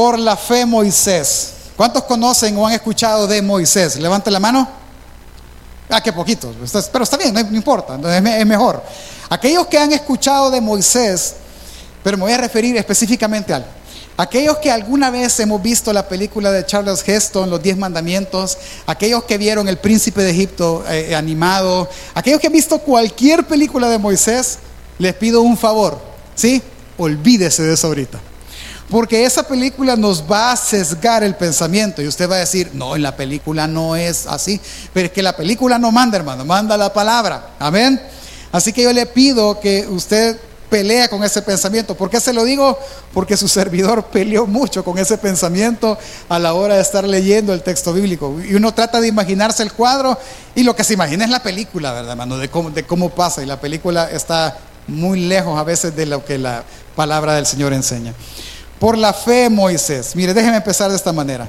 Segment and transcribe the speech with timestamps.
[0.00, 1.52] Por la fe Moisés.
[1.76, 3.96] ¿Cuántos conocen o han escuchado de Moisés?
[3.96, 4.66] Levante la mano.
[5.90, 6.54] Ah, qué poquito.
[6.90, 7.98] Pero está bien, no importa.
[8.16, 8.82] Es mejor.
[9.28, 11.34] Aquellos que han escuchado de Moisés,
[12.02, 13.68] pero me voy a referir específicamente a algo.
[14.16, 19.24] Aquellos que alguna vez hemos visto la película de Charles Heston, Los Diez Mandamientos, aquellos
[19.24, 23.98] que vieron El Príncipe de Egipto eh, animado, aquellos que han visto cualquier película de
[23.98, 24.60] Moisés,
[24.98, 26.00] les pido un favor,
[26.34, 26.62] ¿sí?
[26.96, 28.29] Olvídese de eso ahorita.
[28.90, 32.96] Porque esa película nos va a sesgar el pensamiento y usted va a decir, no,
[32.96, 34.60] en la película no es así,
[34.92, 37.50] pero es que la película no manda, hermano, manda la palabra.
[37.60, 38.00] Amén.
[38.50, 40.36] Así que yo le pido que usted
[40.68, 41.94] pelea con ese pensamiento.
[41.94, 42.78] ¿Por qué se lo digo?
[43.14, 45.96] Porque su servidor peleó mucho con ese pensamiento
[46.28, 48.40] a la hora de estar leyendo el texto bíblico.
[48.40, 50.18] Y uno trata de imaginarse el cuadro
[50.54, 52.38] y lo que se imagina es la película, ¿verdad, hermano?
[52.38, 53.42] De cómo, de cómo pasa.
[53.42, 56.64] Y la película está muy lejos a veces de lo que la
[56.96, 58.14] palabra del Señor enseña.
[58.80, 60.16] Por la fe, Moisés.
[60.16, 61.46] Mire, déjeme empezar de esta manera.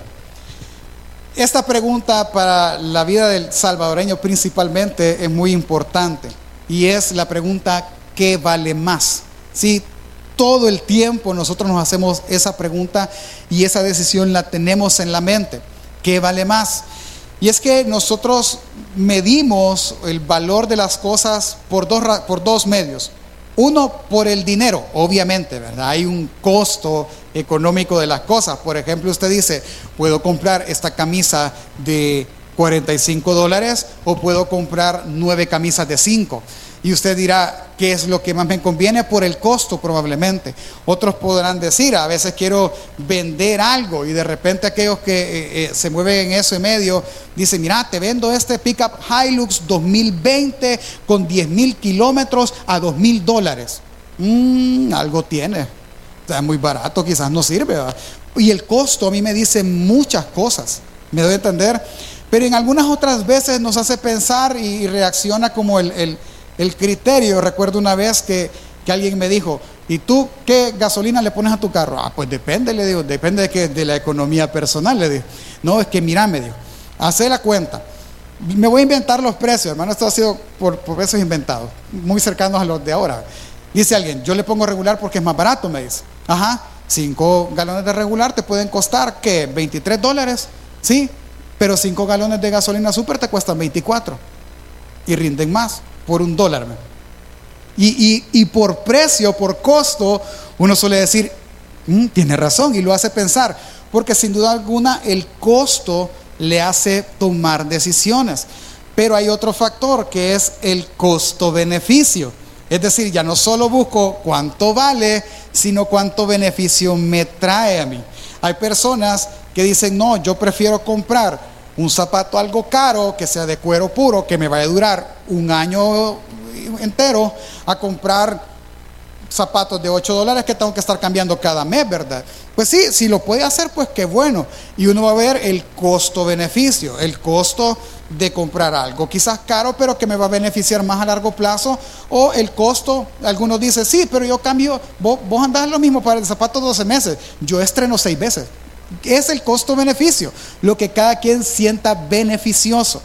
[1.34, 6.28] Esta pregunta para la vida del salvadoreño principalmente es muy importante
[6.68, 9.24] y es la pregunta ¿qué vale más?
[9.54, 9.82] Sí,
[10.36, 13.10] todo el tiempo nosotros nos hacemos esa pregunta
[13.50, 15.62] y esa decisión la tenemos en la mente.
[16.04, 16.84] ¿Qué vale más?
[17.40, 18.60] Y es que nosotros
[18.98, 23.10] medimos el valor de las cosas por dos, por dos medios.
[23.56, 25.90] Uno, por el dinero, obviamente, ¿verdad?
[25.90, 28.58] Hay un costo económico de las cosas.
[28.60, 29.62] Por ejemplo, usted dice,
[29.98, 36.44] puedo comprar esta camisa de 45 dólares o puedo comprar nueve camisas de 5.
[36.84, 39.04] Y usted dirá, ¿qué es lo que más me conviene?
[39.04, 40.56] Por el costo probablemente.
[40.86, 45.72] Otros podrán decir, a veces quiero vender algo y de repente aquellos que eh, eh,
[45.74, 47.04] se mueven en eso en medio
[47.36, 53.24] dicen, mira, te vendo este pickup Hilux 2020 con 10 mil kilómetros a 2 mil
[53.24, 53.80] dólares.
[54.18, 55.68] Mm, algo tiene.
[56.22, 57.78] Está muy barato, quizás no sirve.
[58.38, 60.82] Y el costo a mí me dice muchas cosas.
[61.12, 61.80] ¿Me doy a entender?
[62.32, 66.18] Pero en algunas otras veces nos hace pensar y reacciona como el
[66.76, 67.42] criterio.
[67.42, 68.50] Recuerdo una vez que,
[68.88, 72.00] alguien me dijo, ¿y tú qué gasolina le pones a tu carro?
[72.00, 75.24] Ah, pues depende, le digo, depende de, que, de la economía personal, le digo.
[75.64, 76.56] No, es que mira, me dijo,
[77.00, 77.82] hace la cuenta.
[78.56, 82.20] Me voy a inventar los precios, hermano, esto ha sido por, por precios inventados, muy
[82.20, 83.24] cercanos a los de ahora.
[83.74, 86.02] Dice alguien, yo le pongo regular porque es más barato, me dice.
[86.28, 89.46] Ajá, cinco galones de regular te pueden costar, ¿qué?
[89.46, 90.48] 23 dólares,
[90.82, 91.10] ¿sí?
[91.58, 94.18] Pero cinco galones de gasolina super te cuestan 24
[95.08, 96.68] y rinden más por un dólar.
[97.78, 100.22] Y, por precio, por costo,
[100.58, 101.32] uno suele decir,
[101.88, 103.58] mm, tiene razón y lo hace pensar,
[103.94, 108.46] porque sin duda alguna el costo le hace tomar decisiones.
[108.94, 112.34] Pero hay otro factor que es el costo-beneficio.
[112.70, 115.24] Es decir, ya no solo busco cuánto vale,
[115.54, 118.04] sino cuánto beneficio me trae a mí.
[118.42, 123.58] Hay personas que dicen, no, yo prefiero comprar un zapato algo caro, que sea de
[123.58, 126.18] cuero puro, que me vaya a durar un año
[126.80, 127.34] entero,
[127.66, 128.52] a comprar
[129.30, 132.24] zapatos de 8 dólares que tengo que estar cambiando cada mes, ¿verdad?
[132.54, 134.46] Pues sí, si lo puede hacer, pues qué bueno.
[134.76, 137.78] Y uno va a ver el costo-beneficio, el costo
[138.10, 141.80] de comprar algo, quizás caro, pero que me va a beneficiar más a largo plazo,
[142.10, 146.20] o el costo, algunos dicen, sí, pero yo cambio, vos, vos andás lo mismo para
[146.20, 148.48] el zapato 12 meses, yo estreno 6 veces
[149.04, 150.32] es el costo-beneficio,
[150.62, 153.02] lo que cada quien sienta beneficioso.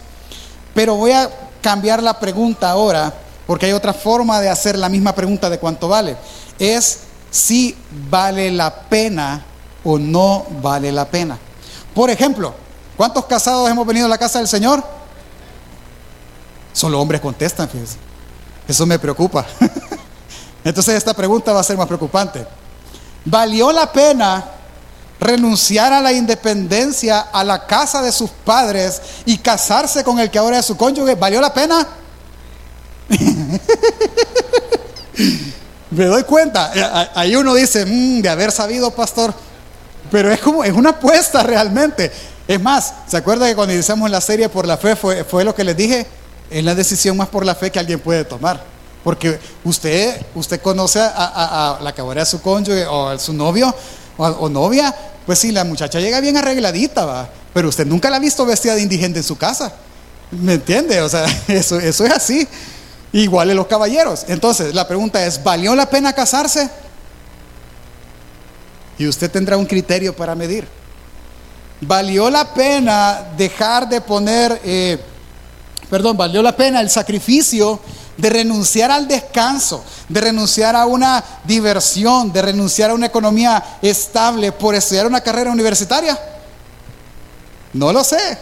[0.75, 1.31] Pero voy a
[1.61, 3.13] cambiar la pregunta ahora,
[3.47, 6.17] porque hay otra forma de hacer la misma pregunta de cuánto vale.
[6.59, 7.77] Es si
[8.11, 9.45] vale la pena
[9.85, 11.39] o no vale la pena.
[11.95, 12.55] Por ejemplo,
[12.97, 14.83] ¿cuántos casados hemos venido a la casa del Señor?
[16.73, 17.97] Solo hombres contestan, fíjense.
[18.69, 19.47] Eso me preocupa.
[20.65, 22.47] Entonces esta pregunta va a ser más preocupante.
[23.25, 24.45] ¿Valió la pena
[25.19, 30.39] renunciar a la independencia, a la casa de sus padres y casarse con el que
[30.39, 31.87] ahora es su cónyuge, ¿valió la pena?
[35.91, 39.33] Me doy cuenta, eh, ahí uno dice, mm, de haber sabido, pastor,
[40.11, 42.13] pero es como, es una apuesta realmente.
[42.47, 45.55] Es más, ¿se acuerda que cuando iniciamos la serie por la fe fue, fue lo
[45.55, 46.07] que les dije?
[46.51, 48.63] Es la decisión más por la fe que alguien puede tomar.
[49.03, 53.75] Porque usted, usted conoce a, la que ahora es su cónyuge o a su novio,
[54.17, 58.21] o, novia, pues sí, la muchacha llega bien arregladita, va, pero usted nunca la ha
[58.21, 59.73] visto vestida de indigente en su casa.
[60.31, 61.01] ¿Me entiende?
[61.03, 62.49] O sea, eso, eso es así.
[63.13, 64.25] Igual en los caballeros.
[64.29, 66.69] Entonces, la pregunta es, ¿valió la pena casarse?
[68.99, 70.67] Y usted tendrá un criterio para medir.
[71.81, 74.99] ¿Valió la pena dejar de poner, eh,
[75.91, 77.81] perdón, valió la pena el sacrificio
[78.17, 84.53] de renunciar al descanso, de renunciar a una diversión, de renunciar a una economía estable
[84.53, 86.19] por estudiar una carrera universitaria?
[87.73, 88.39] No lo sé.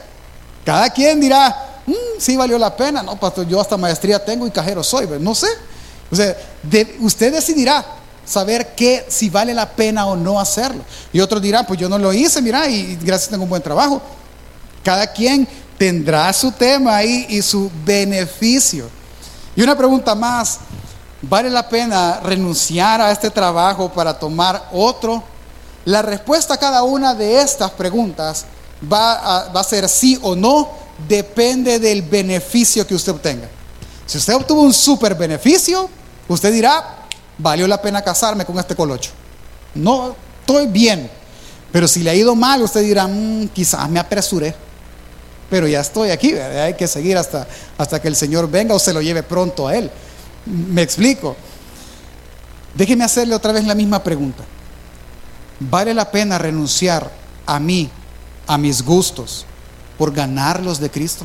[0.65, 3.03] Cada quien dirá, mm, sí valió la pena.
[3.03, 5.09] No, pastor, yo hasta maestría tengo y cajero soy.
[5.21, 5.49] No sé.
[6.11, 6.37] O sea,
[7.01, 7.85] usted decidirá
[8.25, 10.83] saber que si vale la pena o no hacerlo.
[11.13, 14.01] Y otros dirán, pues yo no lo hice, mira, y gracias tengo un buen trabajo.
[14.83, 15.47] Cada quien
[15.77, 18.89] tendrá su tema ahí y su beneficio.
[19.57, 20.59] Y una pregunta más,
[21.23, 25.23] ¿vale la pena renunciar a este trabajo para tomar otro?
[25.85, 28.47] La respuesta a cada una de estas preguntas
[28.91, 30.69] va a, ser sí o no,
[31.07, 33.49] depende del beneficio que usted obtenga.
[34.07, 35.89] Si usted obtuvo un super beneficio,
[36.29, 37.07] usted dirá,
[37.39, 39.11] valió la pena casarme con este colocho.
[39.75, 41.11] No, estoy bien.
[41.71, 44.55] Pero si le ha ido mal, usted dirá, mm, quizás me apresuré.
[45.55, 47.47] Pero ya estoy aquí, hay que seguir hasta,
[47.79, 49.89] hasta que el Señor venga o se lo lleve pronto a Él.
[50.47, 51.37] Me explico.
[52.75, 54.43] Déjeme hacerle otra vez la misma pregunta.
[55.61, 57.09] ¿Vale la pena renunciar
[57.47, 57.89] a mí,
[58.49, 59.47] a mis gustos,
[59.97, 61.25] por ganarlos de Cristo?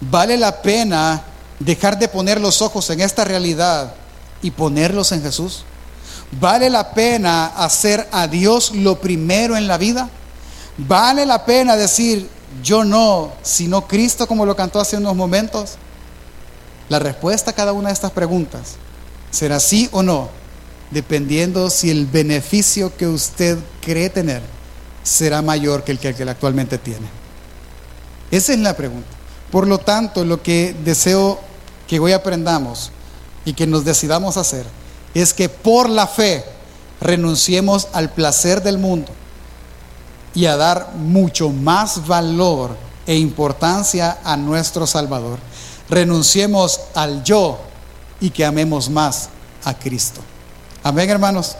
[0.00, 1.24] ¿Vale la pena
[1.58, 3.94] dejar de poner los ojos en esta realidad
[4.42, 5.64] y ponerlos en Jesús?
[6.40, 10.08] ¿Vale la pena hacer a Dios lo primero en la vida?
[10.76, 15.76] ¿Vale la pena decir, yo no, sino Cristo como lo cantó hace unos momentos?
[16.88, 18.76] La respuesta a cada una de estas preguntas
[19.30, 20.30] será sí o no,
[20.90, 24.42] dependiendo si el beneficio que usted cree tener
[25.02, 27.06] será mayor que el que, actualmente tiene.
[28.30, 29.08] Esa es la pregunta.
[29.50, 31.40] Por lo tanto, lo que deseo
[31.86, 32.90] que hoy aprendamos
[33.44, 34.66] y que nos decidamos hacer
[35.14, 36.44] es que por la fe
[37.00, 39.12] renunciemos al placer del mundo
[40.34, 42.76] y a dar mucho más valor
[43.06, 45.38] e importancia a nuestro Salvador.
[45.88, 47.58] Renunciemos al yo
[48.20, 49.30] y que amemos más
[49.64, 50.20] a Cristo.
[50.82, 51.56] Amén, hermanos.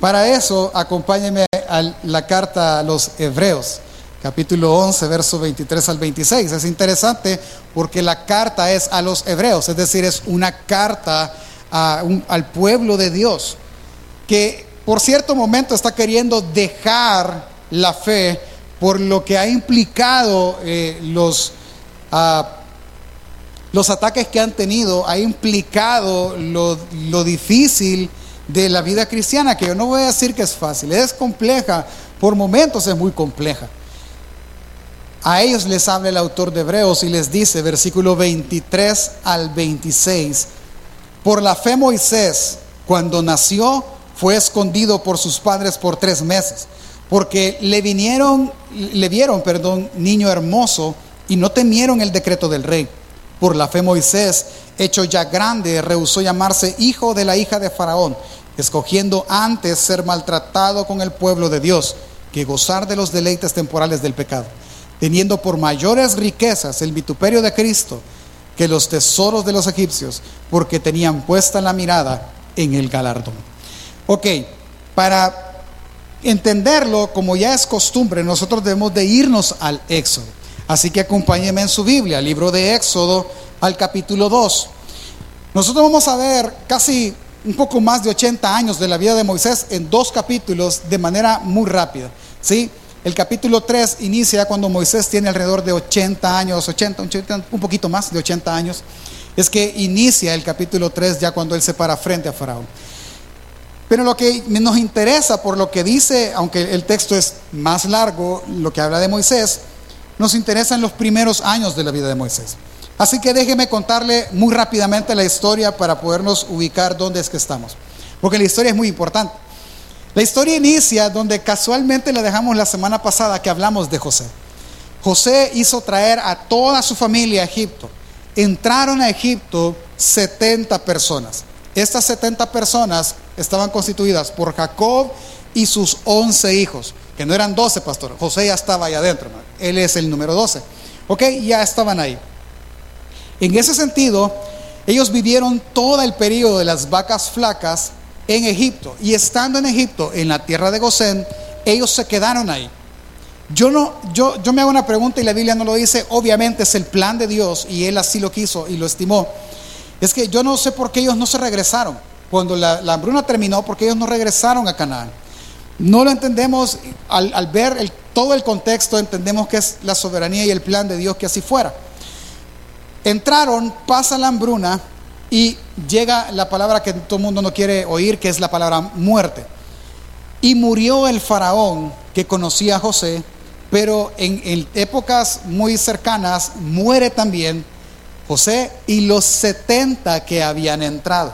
[0.00, 3.80] Para eso, acompáñenme a la carta a los Hebreos,
[4.22, 6.52] capítulo 11, verso 23 al 26.
[6.52, 7.40] Es interesante
[7.74, 11.34] porque la carta es a los Hebreos, es decir, es una carta
[11.70, 13.56] al pueblo de Dios,
[14.28, 18.40] que por cierto momento está queriendo dejar la fe
[18.80, 21.52] por lo que ha implicado eh, los,
[22.12, 22.48] ah,
[23.72, 26.78] los ataques que han tenido, ha implicado lo,
[27.08, 28.10] lo difícil
[28.48, 31.86] de la vida cristiana, que yo no voy a decir que es fácil, es compleja,
[32.20, 33.68] por momentos es muy compleja.
[35.22, 40.46] A ellos les habla el autor de Hebreos y les dice, versículo 23 al 26,
[41.24, 43.84] por la fe Moisés, cuando nació,
[44.14, 46.68] fue escondido por sus padres por tres meses
[47.08, 50.94] porque le vinieron, le vieron, perdón, niño hermoso
[51.28, 52.88] y no temieron el decreto del rey.
[53.40, 54.46] Por la fe Moisés,
[54.78, 58.16] hecho ya grande, rehusó llamarse hijo de la hija de Faraón,
[58.56, 61.96] escogiendo antes ser maltratado con el pueblo de Dios
[62.32, 64.46] que gozar de los deleites temporales del pecado,
[64.98, 68.00] teniendo por mayores riquezas el vituperio de Cristo
[68.56, 73.34] que los tesoros de los egipcios, porque tenían puesta la mirada en el galardón.
[74.06, 74.26] Ok,
[74.94, 75.45] para
[76.22, 80.26] entenderlo, como ya es costumbre, nosotros debemos de irnos al Éxodo.
[80.68, 84.68] Así que acompáñenme en su Biblia, libro de Éxodo, al capítulo 2.
[85.54, 87.14] Nosotros vamos a ver casi
[87.44, 90.98] un poco más de 80 años de la vida de Moisés en dos capítulos de
[90.98, 92.10] manera muy rápida.
[92.40, 92.70] ¿sí?
[93.04, 97.02] El capítulo 3 inicia cuando Moisés tiene alrededor de 80 años, 80,
[97.52, 98.82] un poquito más de 80 años.
[99.36, 102.66] Es que inicia el capítulo 3 ya cuando él se para frente a Faraón.
[103.88, 108.42] Pero lo que nos interesa por lo que dice, aunque el texto es más largo,
[108.48, 109.60] lo que habla de Moisés,
[110.18, 112.56] nos interesa en los primeros años de la vida de Moisés.
[112.98, 117.76] Así que déjeme contarle muy rápidamente la historia para podernos ubicar dónde es que estamos.
[118.20, 119.34] Porque la historia es muy importante.
[120.14, 124.24] La historia inicia donde casualmente la dejamos la semana pasada que hablamos de José.
[125.02, 127.90] José hizo traer a toda su familia a Egipto.
[128.34, 131.44] Entraron a Egipto 70 personas.
[131.76, 135.08] Estas 70 personas estaban constituidas por Jacob
[135.52, 138.16] y sus 11 hijos, que no eran 12, pastor.
[138.18, 139.28] José ya estaba ahí adentro,
[139.60, 140.62] él es el número 12.
[141.06, 142.18] Ok, ya estaban ahí.
[143.40, 144.34] En ese sentido,
[144.86, 147.90] ellos vivieron todo el periodo de las vacas flacas
[148.26, 148.96] en Egipto.
[149.02, 151.26] Y estando en Egipto, en la tierra de Gosén,
[151.66, 152.70] ellos se quedaron ahí.
[153.50, 156.06] Yo, no, yo, yo me hago una pregunta y la Biblia no lo dice.
[156.08, 159.28] Obviamente es el plan de Dios y Él así lo quiso y lo estimó.
[160.00, 161.98] Es que yo no sé por qué ellos no se regresaron.
[162.30, 165.10] Cuando la, hambruna terminó, porque ellos no regresaron a Canaán.
[165.78, 170.62] No lo entendemos, al, ver todo el contexto, entendemos que es la soberanía y el
[170.62, 171.74] plan de Dios que así fuera.
[173.04, 174.80] Entraron, pasa la hambruna,
[175.30, 175.56] y
[175.88, 179.44] llega la palabra que todo el mundo no quiere oír, que es la palabra muerte.
[180.40, 183.22] Y murió el faraón que conocía a José,
[183.70, 187.64] pero en, épocas muy cercanas muere también
[188.28, 191.32] José y los 70 que habían entrado.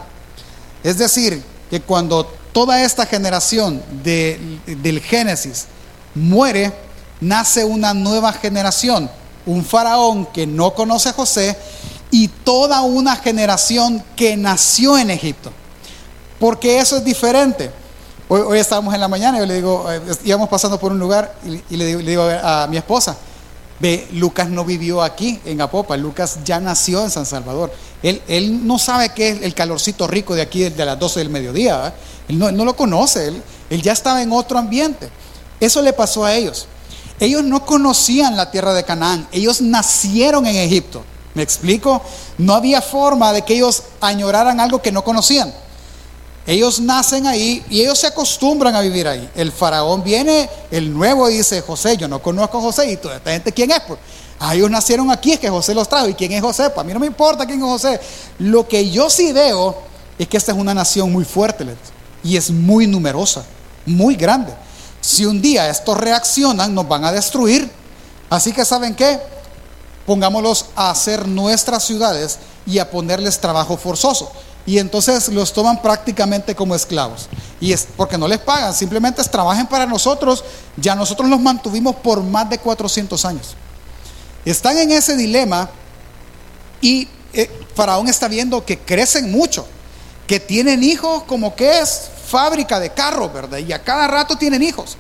[0.83, 5.67] Es decir, que cuando toda esta generación del Génesis
[6.15, 6.73] muere,
[7.21, 9.11] nace una nueva generación,
[9.47, 11.57] un faraón que no conoce a José
[12.11, 15.51] y toda una generación que nació en Egipto.
[16.39, 17.71] Porque eso es diferente.
[18.29, 21.35] Hoy, estábamos en la mañana y yo le digo, eh, íbamos pasando por un lugar
[21.71, 23.17] y, le, digo, a mi esposa,
[23.83, 27.73] ve, Lucas no vivió aquí en Apopa, Lucas ya nació en San Salvador.
[28.03, 31.31] Él, él no sabe qué es el calorcito rico de aquí de las 12 del
[31.31, 31.93] mediodía,
[32.29, 35.11] él no, no, lo conoce, él, él ya estaba en otro ambiente.
[35.59, 36.69] Eso le pasó a ellos.
[37.19, 41.03] Ellos no conocían la tierra de Canaán, ellos nacieron en Egipto.
[41.35, 42.03] ¿Me explico?
[42.39, 45.53] No había forma de que ellos añoraran algo que no conocían.
[46.47, 49.29] Ellos nacen ahí y ellos se acostumbran a vivir ahí.
[49.35, 53.31] El faraón viene, el nuevo dice, José, yo no conozco a José y toda esta
[53.31, 53.81] gente, ¿quién es?
[53.81, 53.99] Pues,
[54.41, 56.09] ah, ellos nacieron aquí, es que José los trajo.
[56.09, 56.71] ¿Y quién es José?
[56.71, 58.01] Pues a mí no me importa quién es José.
[58.39, 59.77] Lo que yo sí veo
[60.19, 61.65] es que esta es una nación muy fuerte
[62.25, 63.45] y es muy numerosa,
[63.87, 64.53] muy grande.
[65.01, 67.71] Si un día estos reaccionan, nos van a destruir.
[68.31, 69.21] Así que, ¿saben qué?
[70.07, 74.31] pongámoslos a hacer nuestras ciudades y a ponerles trabajo forzoso.
[74.65, 77.29] Y entonces los toman prácticamente como esclavos.
[77.61, 80.45] Y es porque no les pagan, simplemente trabajen para nosotros.
[80.77, 83.55] Ya nosotros los mantuvimos por más de 400 años.
[84.45, 85.69] Están en ese dilema
[86.81, 89.67] y eh, Faraón está viendo que crecen mucho,
[90.27, 93.59] que tienen hijos como que es fábrica de carros, ¿verdad?
[93.59, 94.97] Y a cada rato tienen hijos.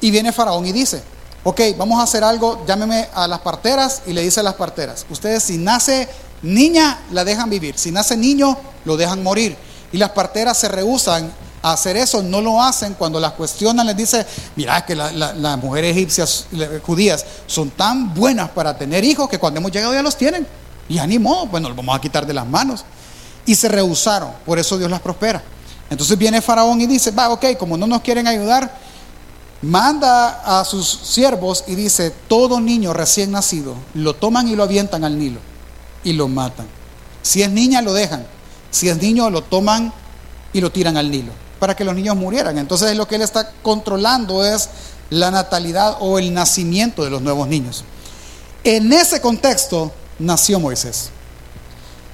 [0.00, 1.02] Y viene Faraón y dice,
[1.44, 5.06] ok, vamos a hacer algo, llámeme a las parteras y le dice a las parteras,
[5.10, 6.08] ustedes si nace
[6.44, 9.56] niña, la dejan vivir, si nace niño, lo dejan morir.
[9.92, 11.32] Y las parteras se rehusan
[11.62, 15.96] a hacer eso, no lo hacen cuando las cuestionan, les dice, mira que las mujeres
[15.96, 16.46] egipcias,
[16.82, 20.46] judías, son tan buenas para tener hijos que cuando hemos llegado ya los tienen.
[20.88, 22.84] Y animó, bueno, los vamos a quitar de las manos.
[23.46, 25.42] Y se rehusaron, por eso Dios las prospera.
[25.88, 28.78] Entonces viene Faraón y dice, va, ok, como no nos quieren ayudar,
[29.62, 35.04] manda a sus siervos y dice, todo niño recién nacido, lo toman y lo avientan
[35.04, 35.53] al Nilo
[36.04, 36.66] y lo matan.
[37.22, 38.26] Si es niña, lo dejan.
[38.70, 39.92] Si es niño, lo toman
[40.52, 42.58] y lo tiran al Nilo, para que los niños murieran.
[42.58, 44.68] Entonces lo que él está controlando es
[45.10, 47.84] la natalidad o el nacimiento de los nuevos niños.
[48.62, 51.10] En ese contexto nació Moisés.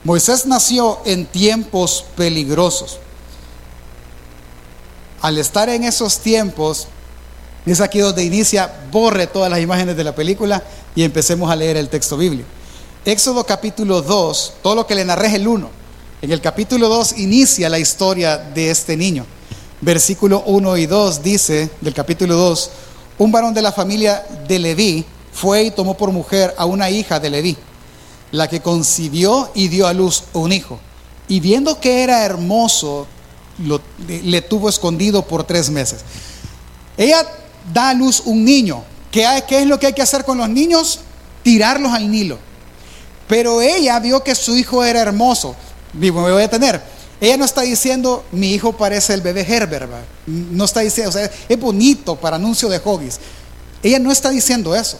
[0.05, 2.99] Moisés nació en tiempos peligrosos.
[5.21, 6.89] Al estar en esos tiempos,
[7.67, 10.63] es aquí donde inicia, borre todas las imágenes de la película
[10.95, 12.49] y empecemos a leer el texto bíblico.
[13.05, 15.71] Éxodo capítulo 2, todo lo que le narré es el 1.
[16.21, 19.25] En el capítulo 2 inicia la historia de este niño.
[19.81, 22.71] Versículo 1 y 2 dice, del capítulo 2,
[23.17, 27.19] un varón de la familia de Leví fue y tomó por mujer a una hija
[27.19, 27.57] de Leví,
[28.33, 30.79] la que concibió y dio a luz un hijo.
[31.27, 33.07] Y viendo que era hermoso,
[34.09, 36.01] le tuvo escondido por tres meses.
[36.99, 37.27] Ella
[37.73, 38.85] da a luz un niño.
[39.11, 41.01] ¿Qué, es lo que hay que hacer con los niños?
[41.43, 42.50] Tirarlos al Nilo.
[43.31, 45.55] Pero ella vio que su hijo era hermoso.
[45.93, 46.83] Me voy a tener.
[47.21, 49.89] Ella no está diciendo, mi hijo parece el bebé Herbert.
[50.27, 53.21] No está diciendo, o sea, es bonito para anuncio de hobbies.
[53.85, 54.99] Ella no está diciendo eso.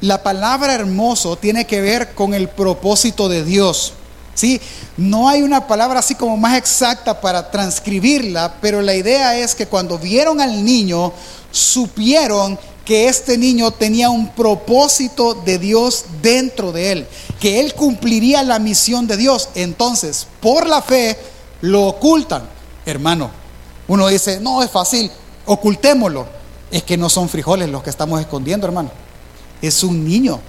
[0.00, 3.92] La palabra hermoso tiene que ver con el propósito de Dios.
[4.34, 4.60] ¿sí?
[4.96, 9.66] No hay una palabra así como más exacta para transcribirla, pero la idea es que
[9.66, 11.12] cuando vieron al niño,
[11.52, 12.58] supieron
[12.88, 17.06] que este niño tenía un propósito de Dios dentro de él,
[17.40, 19.50] que él cumpliría la misión de Dios.
[19.54, 21.16] Entonces, por la fe,
[21.60, 22.42] lo ocultan.
[22.84, 23.30] Hermano,
[23.86, 25.10] uno dice, no, es fácil,
[25.46, 26.26] ocultémoslo.
[26.70, 28.90] Es que no son frijoles los que estamos escondiendo, hermano.
[29.62, 30.40] Es un niño.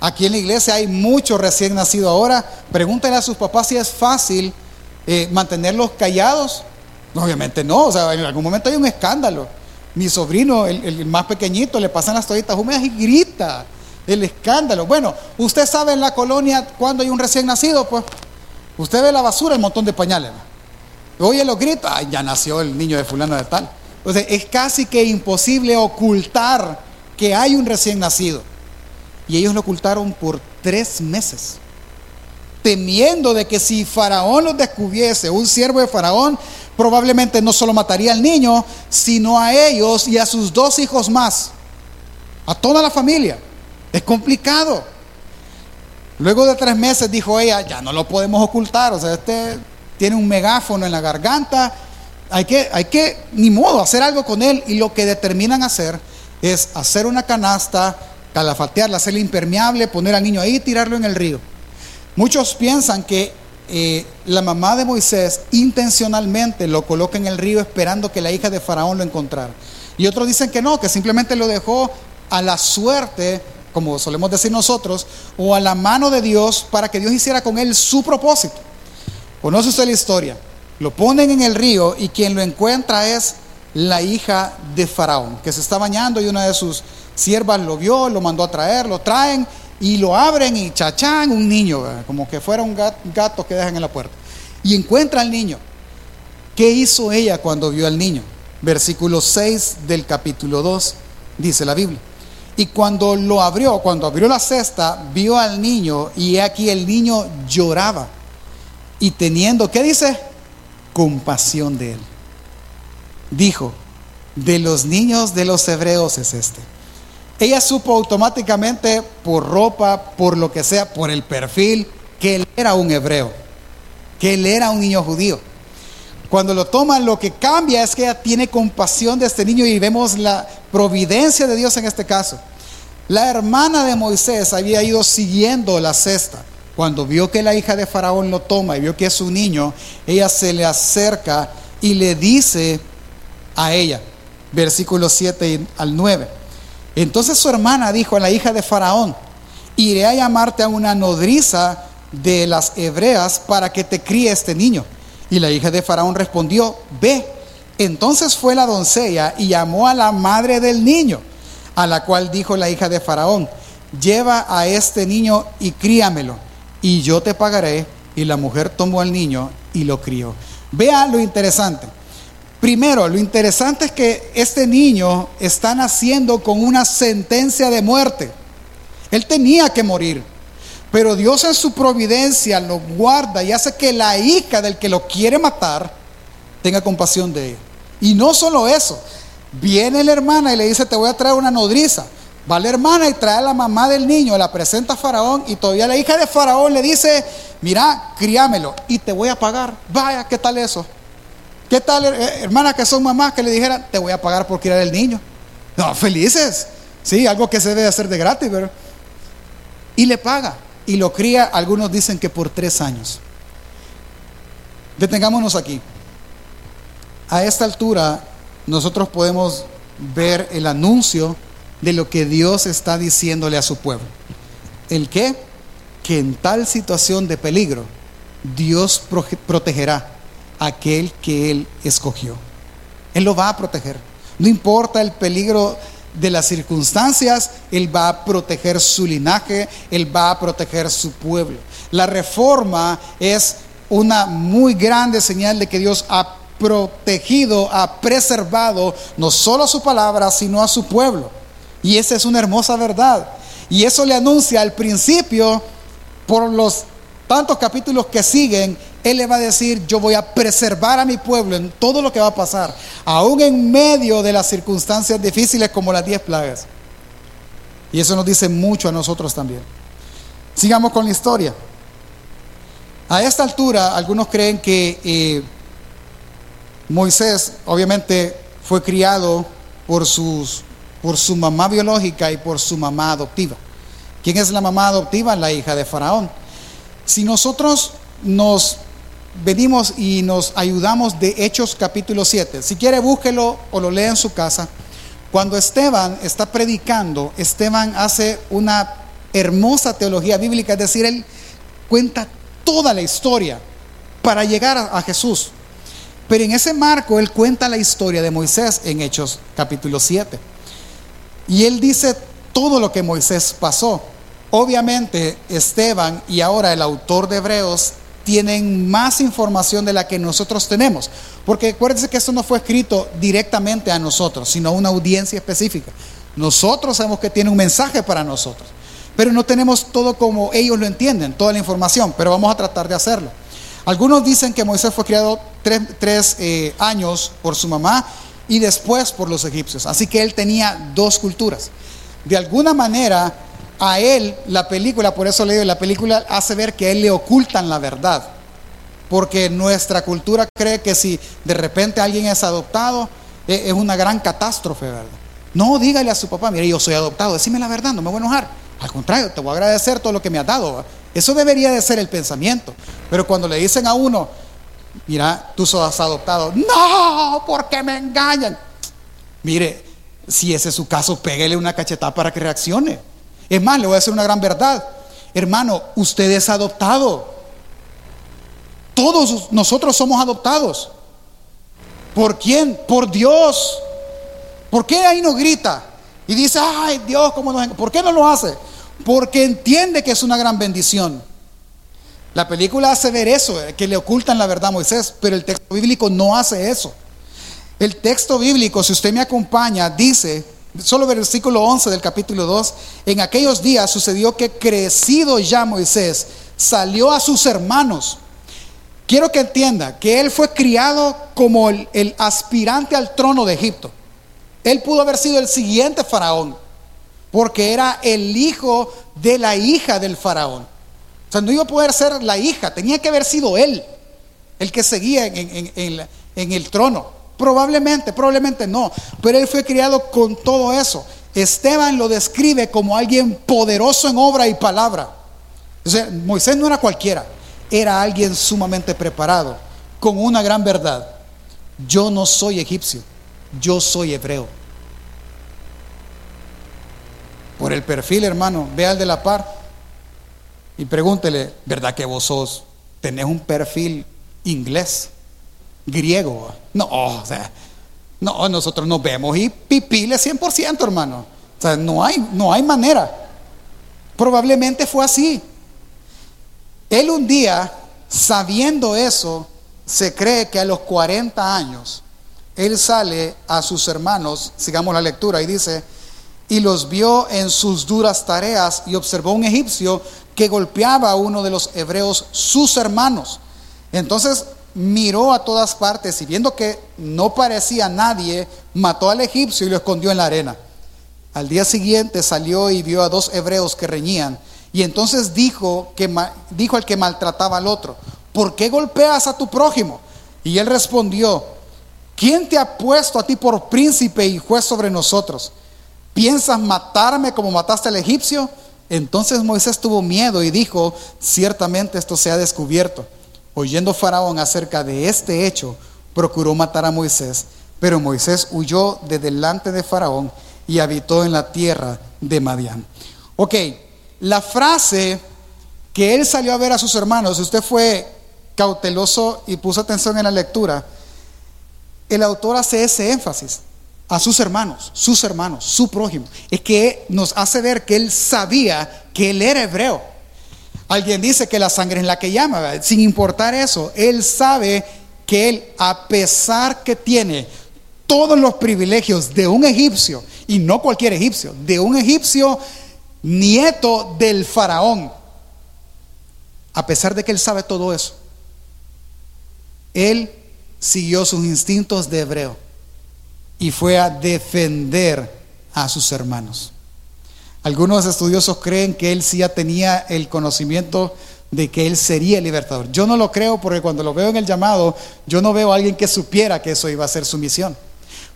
[0.00, 2.44] Aquí en la iglesia hay muchos recién nacidos ahora.
[2.70, 4.52] Pregúntenle a sus papás si es fácil
[5.06, 6.64] eh, mantenerlos callados
[7.22, 9.48] Obviamente no, o sea, en algún momento hay un escándalo.
[9.94, 13.64] Mi sobrino, el, más pequeñito, le pasan las toallitas húmedas y grita
[14.06, 14.86] el escándalo.
[14.86, 18.04] Bueno, usted sabe en la colonia cuando hay un recién nacido, pues
[18.78, 20.32] usted ve la basura, el montón de pañales.
[21.18, 23.70] Oye los gritos, ay, ya nació el niño de fulano de tal.
[24.10, 26.80] Sea, es casi que imposible ocultar
[27.16, 28.42] que hay un recién nacido.
[29.26, 31.58] Y ellos lo ocultaron por tres meses
[32.66, 36.36] temiendo de que si Faraón los descubriese, un siervo de Faraón,
[36.76, 41.52] probablemente no solo mataría al niño, sino a ellos y a sus dos hijos más,
[42.44, 43.38] a toda la familia.
[43.92, 44.84] Es complicado.
[46.18, 49.58] Luego de tres meses dijo ella, ya no lo podemos ocultar, o sea, este
[49.98, 51.72] tiene un megáfono en la garganta,
[52.30, 54.62] hay que, hay que, ni modo, hacer algo con él.
[54.66, 55.98] Y lo que determinan hacer
[56.42, 57.96] es hacer una canasta,
[58.34, 61.40] calafatearla, hacerla impermeable, poner al niño ahí y tirarlo en el río.
[62.16, 63.32] Muchos piensan que
[63.68, 68.50] eh, la mamá de Moisés intencionalmente lo coloca en el río esperando que la hija
[68.50, 69.52] de Faraón lo encontrara.
[69.98, 71.90] Y otros dicen que no, que simplemente lo dejó
[72.30, 73.40] a la suerte,
[73.76, 75.06] como solemos decir nosotros,
[75.36, 78.54] o a la mano de Dios para que Dios hiciera con él su propósito.
[79.42, 80.38] Conoce usted la historia.
[80.78, 83.34] Lo ponen en el río y quien lo encuentra es
[83.74, 86.82] la hija de Faraón, que se está bañando y una de sus
[87.14, 89.46] siervas lo vio, lo mandó a traer, lo traen
[89.78, 93.82] y lo abren y chachán, un niño, como que fuera un gato, que dejan en
[93.82, 94.14] la puerta.
[94.62, 95.58] Y encuentra al niño.
[96.54, 98.22] ¿Qué hizo ella cuando vio al niño?
[98.62, 100.94] Versículo 6 del capítulo 2,
[101.36, 101.98] dice la Biblia.
[102.56, 107.26] Y cuando lo abrió, cuando abrió la cesta, vio al niño y aquí el niño
[107.46, 108.08] lloraba.
[108.98, 110.18] Y teniendo, ¿qué dice?
[110.92, 112.00] Compasión de él.
[113.30, 113.72] Dijo,
[114.34, 116.76] de los niños de los hebreos es este
[117.38, 121.86] ella supo automáticamente por ropa, por lo que sea, por el perfil,
[122.18, 123.30] que él era un hebreo,
[124.18, 125.38] que él era un niño judío.
[126.30, 129.78] Cuando lo toman, lo que cambia es que ella tiene compasión de este niño y
[129.78, 132.38] vemos la providencia de Dios en este caso.
[133.08, 136.42] La hermana de Moisés había ido siguiendo la cesta.
[136.76, 139.72] Cuando vio que la hija de Faraón lo toma y vio que es un niño,
[140.06, 141.48] ella se le acerca
[141.80, 142.78] y le dice
[143.54, 144.02] a ella,
[144.52, 146.28] versículos 7 al 9,
[146.94, 149.16] entonces su hermana dijo a la hija de Faraón,
[149.76, 154.84] iré a llamarte a una nodriza de las hebreas para que te críe este niño.
[155.30, 157.35] Y la hija de Faraón respondió, ve.
[157.78, 161.20] Entonces fue la doncella y llamó a la madre del niño,
[161.74, 163.48] a la cual dijo la hija de Faraón,
[164.00, 166.36] lleva a este niño y críamelo,
[166.80, 167.86] y yo te pagaré.
[168.14, 170.34] Y la mujer tomó al niño y lo crió.
[170.72, 171.86] Vea lo interesante.
[172.60, 178.32] Primero, lo interesante es que este niño está naciendo con una sentencia de muerte.
[179.10, 180.22] Él tenía que morir.
[180.90, 185.06] Pero Dios en su providencia lo guarda y hace que la hija del que lo
[185.06, 185.92] quiere matar
[186.66, 187.56] tenga compasión de él.
[188.00, 189.00] Y no solo eso,
[189.52, 192.06] viene la hermana y le dice, te voy a traer una nodriza.
[192.50, 195.54] Va la hermana y trae a la mamá del niño, la presenta a Faraón y
[195.54, 197.24] todavía la hija de Faraón le dice,
[197.60, 199.74] mira, criámelo y te voy a pagar.
[199.90, 200.84] Vaya, ¿qué tal eso?
[201.70, 204.58] ¿Qué tal, eh, hermanas que son mamás que le dijeran, te voy a pagar por
[204.58, 205.20] criar el niño?
[205.76, 206.66] No, felices.
[207.04, 208.72] Sí, algo que se debe hacer de gratis, ¿verdad?
[209.94, 210.56] Y le paga.
[210.84, 213.20] Y lo cría, algunos dicen que por tres años.
[214.98, 215.80] Detengámonos aquí.
[217.28, 218.22] A esta altura,
[218.66, 219.64] nosotros podemos
[220.14, 221.36] ver el anuncio
[221.80, 224.06] de lo que Dios está diciéndole a su pueblo.
[224.88, 225.34] ¿El qué?
[226.02, 227.84] Que en tal situación de peligro,
[228.56, 229.02] Dios
[229.46, 230.08] protegerá
[230.58, 232.36] aquel que Él escogió.
[233.12, 233.96] Él lo va a proteger.
[234.38, 235.76] No importa el peligro
[236.14, 241.58] de las circunstancias, Él va a proteger su linaje, Él va a proteger su pueblo.
[241.90, 243.56] La reforma es
[243.88, 249.82] una muy grande señal de que Dios ha protegido, ha preservado no solo a su
[249.82, 251.30] palabra, sino a su pueblo.
[251.82, 253.28] Y esa es una hermosa verdad.
[253.68, 255.62] Y eso le anuncia al principio,
[256.26, 256.84] por los
[257.26, 261.16] tantos capítulos que siguen, él le va a decir, yo voy a preservar a mi
[261.16, 265.68] pueblo en todo lo que va a pasar, aún en medio de las circunstancias difíciles
[265.68, 266.66] como las diez plagas.
[267.92, 269.60] Y eso nos dice mucho a nosotros también.
[270.54, 271.54] Sigamos con la historia.
[273.08, 275.42] A esta altura, algunos creen que eh,
[276.88, 279.44] Moisés obviamente fue criado
[279.86, 280.62] por, sus,
[281.02, 283.56] por su mamá biológica y por su mamá adoptiva.
[284.22, 285.36] ¿Quién es la mamá adoptiva?
[285.36, 286.30] La hija de Faraón.
[287.04, 288.78] Si nosotros nos
[289.44, 292.62] venimos y nos ayudamos de Hechos capítulo 7.
[292.62, 294.68] Si quiere, búsquelo o lo lea en su casa.
[295.30, 298.94] Cuando Esteban está predicando, Esteban hace una
[299.32, 301.24] hermosa teología bíblica, es decir, él
[301.88, 302.26] cuenta
[302.64, 303.60] toda la historia
[304.22, 305.50] para llegar a, Jesús.
[306.28, 310.38] Pero en ese marco él cuenta la historia de Moisés en Hechos capítulo 7.
[311.48, 312.16] Y él dice
[312.52, 314.02] todo lo que Moisés pasó.
[314.50, 317.92] Obviamente Esteban y ahora el autor de Hebreos
[318.24, 321.08] tienen más información de la que nosotros tenemos.
[321.44, 325.92] Porque acuérdense que esto no fue escrito directamente a nosotros, sino a una audiencia específica.
[326.34, 328.68] Nosotros sabemos que tiene un mensaje para nosotros,
[329.16, 332.88] pero no tenemos todo como ellos lo entienden, toda la información, pero vamos a tratar
[332.88, 333.30] de hacerlo.
[333.86, 338.04] Algunos dicen que Moisés fue criado tres, eh, años por su mamá
[338.48, 341.70] y después por los egipcios, así que él tenía dos culturas.
[342.24, 343.32] De alguna manera,
[343.78, 347.00] a él la película, por eso le digo, la película hace ver que a él
[347.00, 348.28] le ocultan la verdad.
[349.08, 353.08] Porque nuestra cultura cree que si de repente alguien es adoptado,
[353.46, 355.04] e, es una gran catástrofe, ¿verdad?
[355.54, 358.16] No, dígale a su papá, mire, yo soy adoptado, decime la verdad, no me voy
[358.16, 358.48] a enojar.
[358.80, 360.84] Al contrario, te voy a agradecer todo lo que me has dado.
[361.16, 362.74] Eso debería de ser el pensamiento.
[363.08, 364.28] Pero cuando le dicen a uno,
[365.06, 368.58] mira, tú sos adoptado, no, porque me engañan.
[369.42, 369.82] Mire,
[370.28, 373.00] si ese es su caso, pégale una cachetada para que reaccione.
[373.48, 374.86] Es más, le voy a decir una gran verdad.
[375.32, 377.26] Hermano, usted es adoptado.
[378.92, 380.90] Todos nosotros somos adoptados.
[382.14, 382.78] ¿Por quién?
[382.86, 383.78] Por Dios.
[384.68, 385.82] ¿Por qué ahí no grita?
[386.26, 387.68] Y dice, ay Dios, ¿cómo nos...
[387.68, 388.54] ¿por qué no lo hace?
[389.04, 391.22] Porque entiende que es una gran bendición.
[392.36, 395.44] La película hace ver eso, eh, que le ocultan la verdad a Moisés, pero el
[395.44, 396.92] texto bíblico no hace eso.
[397.78, 400.44] El texto bíblico, si usted me acompaña, dice,
[400.82, 402.74] solo versículo 11 del capítulo 2,
[403.06, 408.18] en aquellos días sucedió que crecido ya Moisés salió a sus hermanos.
[409.06, 413.90] Quiero que entienda que él fue criado como el, el aspirante al trono de Egipto.
[414.64, 416.56] Él pudo haber sido el siguiente faraón,
[417.36, 420.62] porque era el hijo de la hija del faraón.
[420.62, 423.84] O sea, no iba a poder ser la hija, tenía que haber sido él
[424.58, 427.10] el que seguía en, el trono.
[427.36, 431.04] Probablemente, probablemente no, pero él fue criado con todo eso.
[431.34, 435.10] Esteban lo describe como alguien poderoso en obra y palabra.
[435.84, 437.26] O sea, Moisés no era cualquiera,
[437.70, 439.58] era alguien sumamente preparado,
[440.00, 441.06] con una gran verdad.
[441.86, 443.02] Yo no soy egipcio,
[443.60, 444.48] yo soy hebreo.
[447.58, 449.56] Por el perfil, hermano, ve al de la par
[450.78, 452.64] y pregúntele, ¿verdad que vos sos,
[453.00, 454.04] tenés un perfil
[454.44, 455.10] inglés,
[455.86, 456.54] griego?
[456.74, 457.50] No, o sea,
[458.20, 461.24] no, nosotros nos vemos y pipile 100%, hermano.
[461.58, 463.10] O sea, no hay, no hay manera.
[464.16, 465.40] Probablemente fue así.
[466.90, 467.72] Él un día,
[468.08, 469.46] sabiendo eso,
[469.84, 472.02] se cree que a los 40 años,
[472.54, 475.82] él sale a sus hermanos, sigamos la lectura, y dice,
[476.48, 480.00] y los vio en sus duras tareas y observó un egipcio
[480.34, 483.40] que golpeaba a uno de los hebreos, sus hermanos.
[483.92, 489.70] Entonces miró a todas partes y viendo que no parecía nadie, mató al egipcio y
[489.70, 490.56] lo escondió en la arena.
[491.32, 494.38] Al día siguiente salió y vio a dos hebreos que reñían.
[494.72, 496.14] Y entonces dijo, que,
[496.50, 497.96] dijo al que maltrataba al otro,
[498.32, 500.00] ¿por qué golpeas a tu prójimo?
[500.44, 501.44] Y él respondió,
[502.14, 505.52] ¿quién te ha puesto a ti por príncipe y juez sobre nosotros?
[506.16, 508.48] ¿Piensas matarme como mataste al egipcio?
[508.88, 513.06] Entonces Moisés tuvo miedo y dijo, ciertamente esto se ha descubierto.
[513.52, 515.76] Oyendo Faraón acerca de este hecho,
[516.14, 517.44] procuró matar a Moisés,
[517.78, 520.32] pero Moisés huyó de delante de Faraón
[520.66, 522.86] y habitó en la tierra de Madián.
[523.36, 523.54] Ok,
[524.20, 525.20] la frase
[525.92, 528.10] que él salió a ver a sus hermanos, usted fue
[528.54, 530.82] cauteloso y puso atención en la lectura,
[532.08, 533.60] el autor hace ese énfasis
[534.08, 536.26] a sus hermanos, sus hermanos, su prójimo.
[536.50, 540.02] Es que nos hace ver que él sabía que él era hebreo.
[540.88, 544.84] Alguien dice que la sangre es la que llama, sin importar eso, él sabe
[545.26, 547.48] que él, a pesar que tiene
[548.06, 552.60] todos los privilegios de un egipcio, y no cualquier egipcio, de un egipcio
[553.22, 555.10] nieto del faraón,
[556.72, 558.14] a pesar de que él sabe todo eso,
[559.92, 560.30] él
[560.78, 562.65] siguió sus instintos de hebreo
[563.58, 565.30] y fue a defender
[565.74, 566.72] a sus hermanos.
[567.62, 571.14] Algunos estudiosos creen que él sí ya tenía el conocimiento
[571.50, 572.90] de que él sería el libertador.
[572.92, 575.76] Yo no lo creo porque cuando lo veo en el llamado, yo no veo a
[575.76, 577.76] alguien que supiera que eso iba a ser su misión.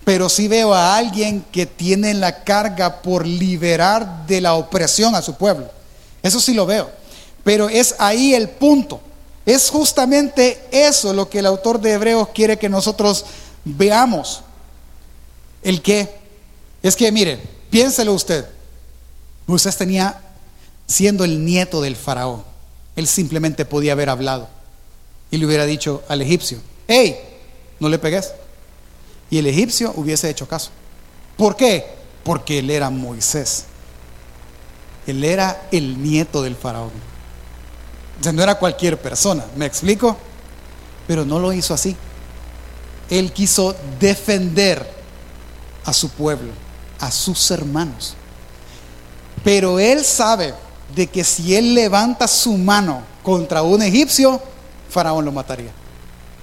[0.04, 5.22] Pero sí veo a alguien que tiene la carga por liberar de la opresión a
[5.22, 5.70] su pueblo.
[6.22, 6.90] Eso sí lo veo.
[7.44, 9.00] Pero es ahí el punto.
[9.46, 13.24] Es justamente eso lo que el autor de Hebreos quiere que nosotros
[13.64, 14.42] veamos.
[15.62, 16.08] ¿El qué?
[16.82, 17.38] Es que, mire,
[17.70, 18.46] piénselo usted.
[19.46, 20.20] Moisés tenía,
[20.86, 22.44] siendo el nieto del faraón,
[22.96, 24.48] él simplemente podía haber hablado
[25.30, 27.16] y le hubiera dicho al egipcio, hey,
[27.78, 28.32] no le pegues.
[29.30, 30.70] Y el egipcio hubiese hecho caso.
[31.36, 31.86] ¿Por qué?
[32.24, 33.64] Porque él era Moisés.
[35.06, 36.90] Él era el nieto del faraón.
[38.26, 40.16] O no era cualquier persona, ¿me explico?
[41.06, 41.96] Pero no lo hizo así.
[43.08, 44.99] Él quiso defender
[45.84, 46.52] a su pueblo,
[46.98, 48.14] a sus hermanos.
[49.42, 50.54] Pero él sabe
[50.94, 54.40] de que si él levanta su mano contra un egipcio,
[54.88, 55.72] Faraón lo mataría.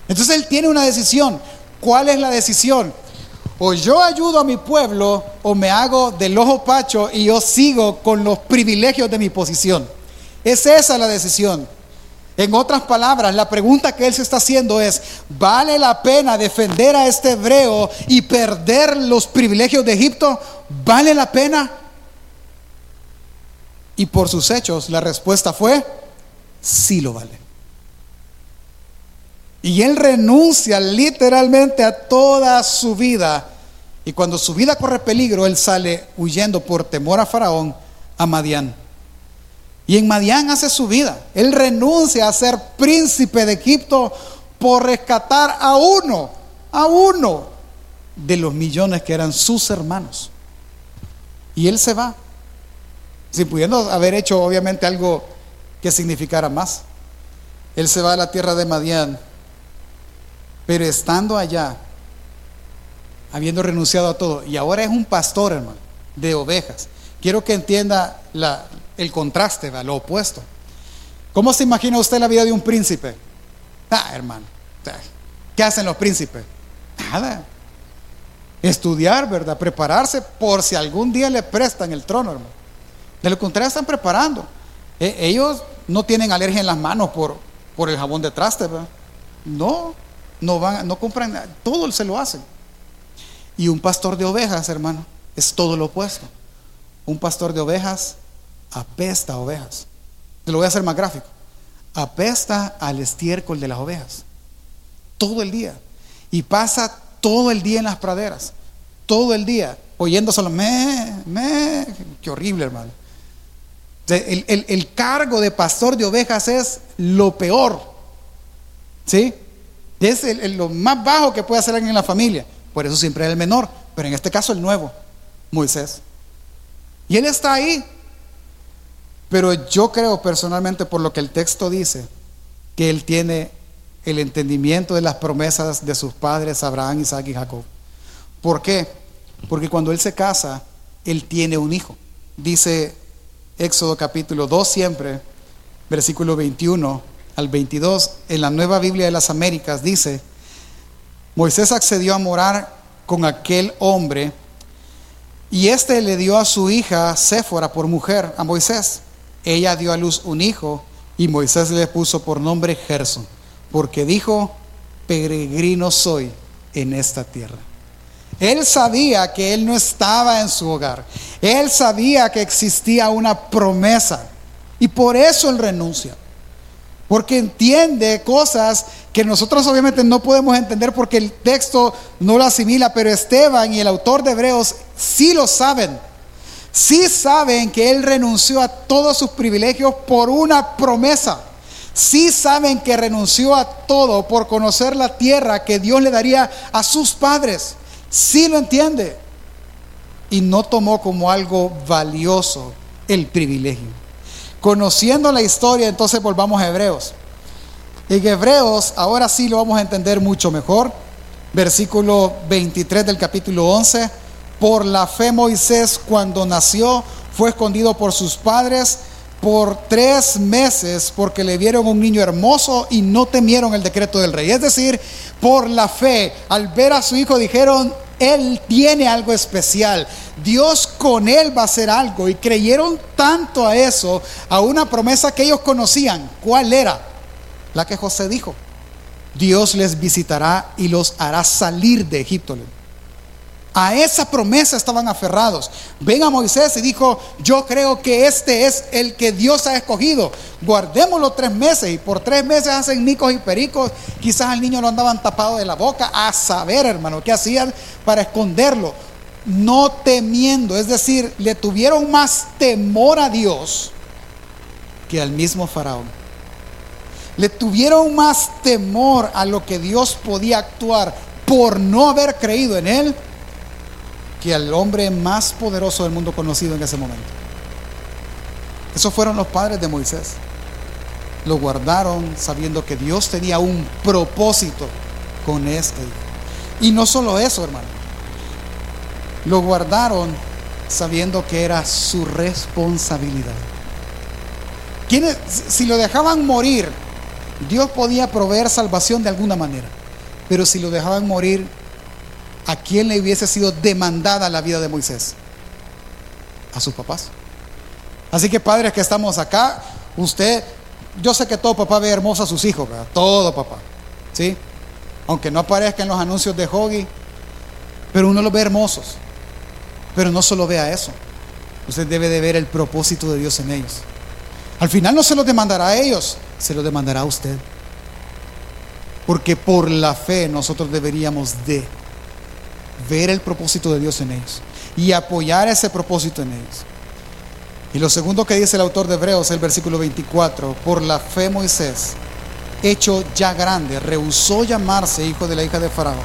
[0.08, 1.40] Entonces él tiene una decisión.
[1.80, 2.94] ¿Cuál es la decisión?
[3.60, 8.00] O yo ayudo a mi pueblo o me hago del ojo pacho y yo sigo
[8.00, 9.88] con los privilegios de mi posición.
[10.44, 11.68] Es esa la decisión.
[12.38, 16.96] En otras palabras, la pregunta que él se está haciendo es, ¿vale la pena defender
[16.96, 20.40] a este hebreo y perder los privilegios de Egipto?
[20.86, 21.72] ¿Vale la pena?
[23.96, 25.84] Y por sus hechos la respuesta fue,
[26.62, 27.40] sí lo vale.
[29.64, 33.48] Y él renuncia literalmente a toda su vida.
[34.06, 37.76] Y cuando su vida corre peligro, él sale huyendo por temor a Faraón
[38.16, 38.87] a Madián.
[39.88, 41.18] Y en Madián hace su vida.
[41.34, 44.12] Él renuncia a ser príncipe de Egipto
[44.60, 46.30] por rescatar a uno,
[46.74, 47.48] a uno
[48.18, 50.30] de los millones que eran sus hermanos.
[51.56, 52.14] Y él se va,
[53.32, 55.24] sin pudiendo haber hecho obviamente algo
[55.82, 56.82] que significara más.
[57.76, 59.18] Él se va a la tierra de Madián,
[60.66, 61.78] pero estando allá,
[63.32, 65.78] habiendo renunciado a todo, y ahora es un pastor, hermano,
[66.16, 66.90] de ovejas.
[67.22, 68.66] Quiero que entienda la,
[68.98, 70.42] el contraste, lo opuesto.
[71.34, 73.16] ¿Cómo se imagina usted la vida de un príncipe?
[73.90, 74.46] Ah, hermano,
[75.56, 76.44] ¿qué hacen los príncipes?
[77.12, 77.46] Nada.
[78.62, 79.58] Estudiar, ¿verdad?
[79.58, 82.50] Prepararse por si algún día le prestan el trono, hermano.
[83.22, 84.46] De lo contrario, están preparando.
[85.00, 87.38] E, ellos no tienen alergia en las manos por,
[87.76, 88.88] por el jabón de traste, ¿verdad?
[89.46, 89.94] No,
[90.42, 92.42] no van, no compran nada, todo se lo hacen.
[93.56, 95.06] Y un pastor de ovejas, hermano,
[95.36, 96.26] es todo lo opuesto.
[97.06, 98.16] Un pastor de ovejas
[98.72, 99.88] apesta a ovejas.
[100.46, 101.26] Te lo voy a hacer más gráfico.
[101.94, 104.24] Apesta al estiércol de las ovejas.
[105.18, 105.78] Todo el día.
[106.32, 108.54] Y pasa todo el día en las praderas.
[109.06, 109.78] Todo el día.
[109.98, 111.88] Oyendo solo me, me.
[112.22, 112.92] Qué horrible, hermano.
[114.08, 117.82] El, el cargo de pastor de ovejas es lo peor.
[119.06, 119.34] ¿Sí?
[120.00, 120.24] Es
[120.56, 122.46] lo más bajo que puede hacer alguien en la familia.
[122.74, 123.68] Por eso siempre es el menor.
[123.96, 124.92] Pero en este caso el nuevo,
[125.50, 126.02] Moisés.
[127.10, 127.84] Y él está ahí
[129.30, 132.08] pero yo creo personalmente por lo que el texto dice,
[132.76, 133.52] que él tiene
[134.06, 137.64] el entendimiento de las promesas de sus padres Abraham, Isaac y Jacob.
[138.42, 138.88] ¿Por qué?
[139.50, 140.64] Porque cuando él se casa,
[141.04, 141.98] él tiene un hijo.
[142.38, 142.96] Dice
[143.58, 145.20] Éxodo capítulo 2 siempre,
[145.90, 147.02] versículo 21
[147.36, 150.22] al 22, en la nueva Biblia de las Américas dice,
[151.36, 154.32] Moisés accedió a morar con aquel hombre
[155.50, 159.02] y éste le dio a su hija Séfora por mujer a Moisés.
[159.48, 160.84] Ella dio a luz un hijo
[161.18, 163.26] y Moisés le puso por nombre Gerson,
[163.72, 164.52] porque dijo,
[165.08, 166.30] peregrino soy
[166.74, 167.56] en esta tierra.
[168.42, 171.06] Él sabía que él no estaba en su hogar.
[171.42, 174.28] Él sabía que existía una promesa.
[174.80, 176.14] Y por eso él renuncia.
[177.08, 182.92] Porque entiende cosas que nosotros obviamente no podemos entender porque el texto no lo asimila,
[182.94, 185.98] pero Esteban y el autor de Hebreos sí lo saben
[186.72, 191.42] sí saben que Él renunció a todos sus privilegios por una promesa.
[191.94, 196.84] Sí saben que renunció a todo por conocer la tierra que Dios le daría a
[196.84, 197.76] sus padres.
[198.10, 199.18] Sí lo entiende.
[200.30, 202.74] Y no tomó como algo valioso
[203.08, 203.88] el privilegio.
[204.62, 207.14] Conociendo la historia, entonces volvamos a Hebreos.
[208.10, 210.92] En Hebreos, ahora sí lo vamos a entender mucho mejor.
[211.54, 214.27] Versículo 23 del capítulo 11
[214.60, 219.00] por la fe Moisés cuando nació fue escondido por sus padres
[219.42, 224.34] por tres meses porque le vieron un niño hermoso y no temieron el decreto del
[224.34, 224.52] rey.
[224.52, 225.00] Es decir,
[225.40, 230.08] por la fe, al ver a su hijo dijeron, él tiene algo especial.
[230.44, 232.28] Dios con él va a hacer algo.
[232.28, 236.30] Y creyeron tanto a eso, a una promesa que ellos conocían.
[236.44, 237.00] ¿Cuál era?
[237.74, 238.56] La que José dijo.
[239.36, 242.58] Dios les visitará y los hará salir de Egipto.
[243.80, 245.70] A esa promesa estaban aferrados.
[246.00, 250.32] Ven a Moisés y dijo, yo creo que este es el que Dios ha escogido.
[250.64, 253.92] Guardémoslo tres meses y por tres meses hacen micos y pericos.
[254.20, 256.10] Quizás al niño lo andaban tapado de la boca.
[256.12, 257.72] A saber, hermano, qué hacían
[258.04, 258.96] para esconderlo.
[259.46, 263.92] No temiendo, es decir, le tuvieron más temor a Dios
[265.08, 266.10] que al mismo faraón.
[267.38, 271.14] Le tuvieron más temor a lo que Dios podía actuar
[271.46, 273.16] por no haber creído en él
[274.48, 277.26] que al hombre más poderoso del mundo conocido en ese momento.
[278.96, 280.36] Esos fueron los padres de Moisés.
[281.46, 284.88] Lo guardaron sabiendo que Dios tenía un propósito
[285.46, 286.02] con este
[286.80, 287.90] Y no solo eso, hermano.
[289.44, 290.34] Lo guardaron
[290.88, 293.52] sabiendo que era su responsabilidad.
[295.10, 296.90] ¿Quiénes, si lo dejaban morir,
[297.68, 299.90] Dios podía proveer salvación de alguna manera.
[300.48, 301.68] Pero si lo dejaban morir,
[302.68, 305.34] ¿a quién le hubiese sido demandada la vida de Moisés?
[306.76, 307.30] A sus papás.
[308.30, 309.82] Así que padres que estamos acá,
[310.18, 310.64] usted,
[311.22, 313.08] yo sé que todo papá ve hermoso a sus hijos, ¿verdad?
[313.14, 313.78] Todo papá,
[314.34, 314.56] ¿sí?
[315.26, 317.08] Aunque no aparezca en los anuncios de Hoggy,
[318.12, 319.16] pero uno los ve hermosos.
[320.14, 321.12] Pero no solo vea eso,
[321.88, 324.02] usted debe de ver el propósito de Dios en ellos.
[324.80, 327.56] Al final no se lo demandará a ellos, se lo demandará a usted.
[329.26, 331.86] Porque por la fe nosotros deberíamos de
[333.10, 334.62] ver el propósito de Dios en ellos
[334.96, 336.86] y apoyar ese propósito en ellos.
[337.94, 341.50] Y lo segundo que dice el autor de Hebreos, el versículo 24, por la fe
[341.50, 342.14] Moisés,
[342.84, 346.18] hecho ya grande, rehusó llamarse hijo de la hija de Faraón,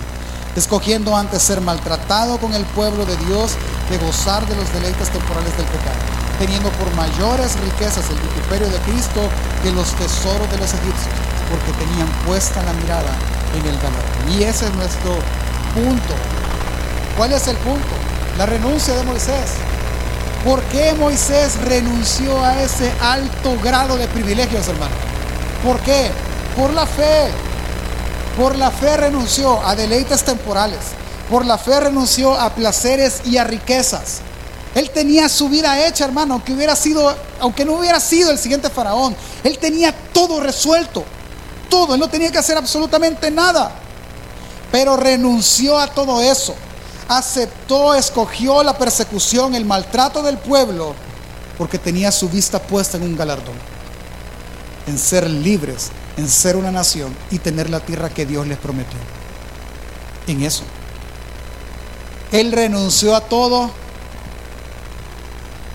[0.57, 3.53] escogiendo antes ser maltratado con el pueblo de Dios
[3.89, 5.97] que gozar de los deleites temporales del pecado,
[6.39, 9.21] teniendo por mayores riquezas el vituperio de Cristo
[9.63, 11.15] que los tesoros de los egipcios,
[11.49, 13.13] porque tenían puesta la mirada
[13.55, 14.39] en el galardón.
[14.39, 15.15] Y ese es nuestro
[15.75, 16.15] punto.
[17.23, 17.87] ¿Cuál es el punto?
[18.37, 19.53] La renuncia de Moisés.
[20.45, 24.91] ¿Por qué Moisés renunció a ese alto grado de privilegios, hermano?
[25.65, 26.11] ¿Por qué?
[26.57, 27.29] Por la fe.
[28.37, 30.81] Por la fe renunció a deleites temporales.
[31.31, 34.19] Por la fe renunció a placeres y a riquezas.
[34.75, 38.69] Él tenía su vida hecha, hermano, aunque hubiera sido, aunque no hubiera sido el siguiente
[38.69, 39.15] faraón.
[39.45, 41.05] Él tenía todo resuelto.
[41.69, 43.71] Todo, él no tenía que hacer absolutamente nada.
[44.73, 46.57] Pero renunció a todo eso
[47.09, 50.95] aceptó, escogió la persecución, el maltrato del pueblo,
[51.59, 53.55] porque tenía su vista puesta en un galardón,
[54.87, 58.99] en ser libres, en ser una nación y tener la tierra que Dios les prometió.
[60.27, 60.63] En eso.
[62.31, 63.71] Él renunció a todo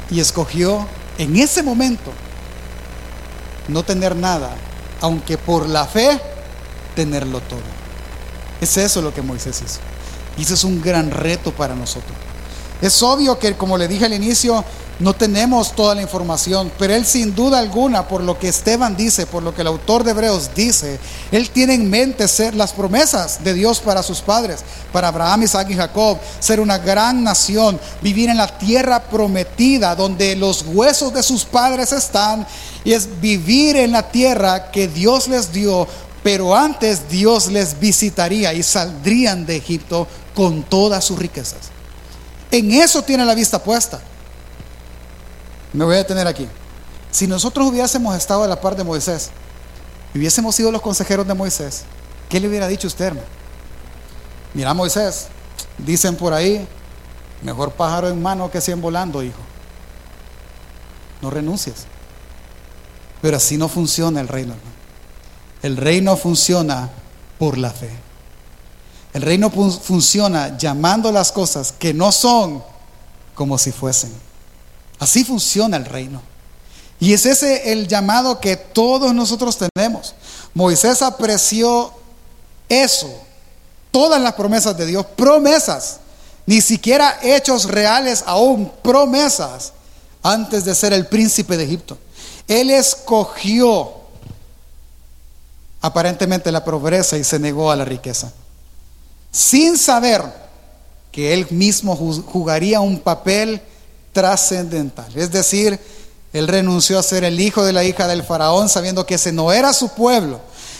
[0.09, 0.87] y escogió
[1.17, 2.11] en ese momento
[3.67, 4.55] no tener nada,
[5.01, 6.19] aunque por la fe
[6.95, 7.59] tenerlo todo.
[8.61, 9.79] Es eso lo que Moisés hizo.
[10.37, 12.15] Y eso es un gran reto para nosotros.
[12.81, 14.63] Es obvio que, como le dije al inicio,
[14.99, 19.27] no tenemos toda la información, pero él sin duda alguna, por lo que Esteban dice,
[19.27, 20.99] por lo que el autor de Hebreos dice,
[21.31, 25.69] él tiene en mente ser las promesas de Dios para sus padres, para Abraham, Isaac
[25.69, 31.21] y Jacob, ser una gran nación, vivir en la tierra prometida donde los huesos de
[31.21, 32.47] sus padres están,
[32.83, 35.87] y es vivir en la tierra que Dios les dio,
[36.23, 41.71] pero antes Dios les visitaría y saldrían de Egipto con todas sus riquezas.
[42.51, 43.99] En eso tiene la vista puesta.
[45.73, 46.47] Me voy a detener aquí.
[47.09, 49.31] Si nosotros hubiésemos estado a la par de Moisés,
[50.13, 51.85] hubiésemos sido los consejeros de Moisés,
[52.29, 53.25] ¿qué le hubiera dicho usted, hermano?
[54.53, 55.25] Mira, Moisés,
[55.79, 56.67] dicen por ahí,
[57.41, 59.41] mejor pájaro en mano que cien volando, hijo.
[61.19, 61.87] No renuncies.
[63.23, 64.75] Pero así no funciona el reino, hermano.
[65.63, 66.91] El reino funciona
[67.39, 67.89] por la fe.
[69.13, 72.63] El reino funciona llamando las cosas que no son
[73.33, 74.11] como si fuesen.
[74.99, 76.21] Así funciona el reino.
[76.99, 80.15] Y es ese el llamado que todos nosotros tenemos.
[80.53, 81.93] Moisés apreció
[82.67, 83.13] eso,
[83.91, 85.99] todas las promesas de Dios, promesas,
[86.45, 89.73] ni siquiera hechos reales aún, promesas,
[90.23, 91.97] antes de ser el príncipe de Egipto.
[92.47, 93.93] Él escogió
[95.81, 98.33] aparentemente la pobreza y se negó a la riqueza
[99.37, 100.23] sin saber
[101.11, 103.61] que él mismo jugaría un papel
[104.11, 105.15] trascendental.
[105.15, 105.79] Es decir,
[106.33, 109.51] él renunció a ser el hijo de la hija del faraón sabiendo que ese no
[109.51, 110.39] era su pueblo.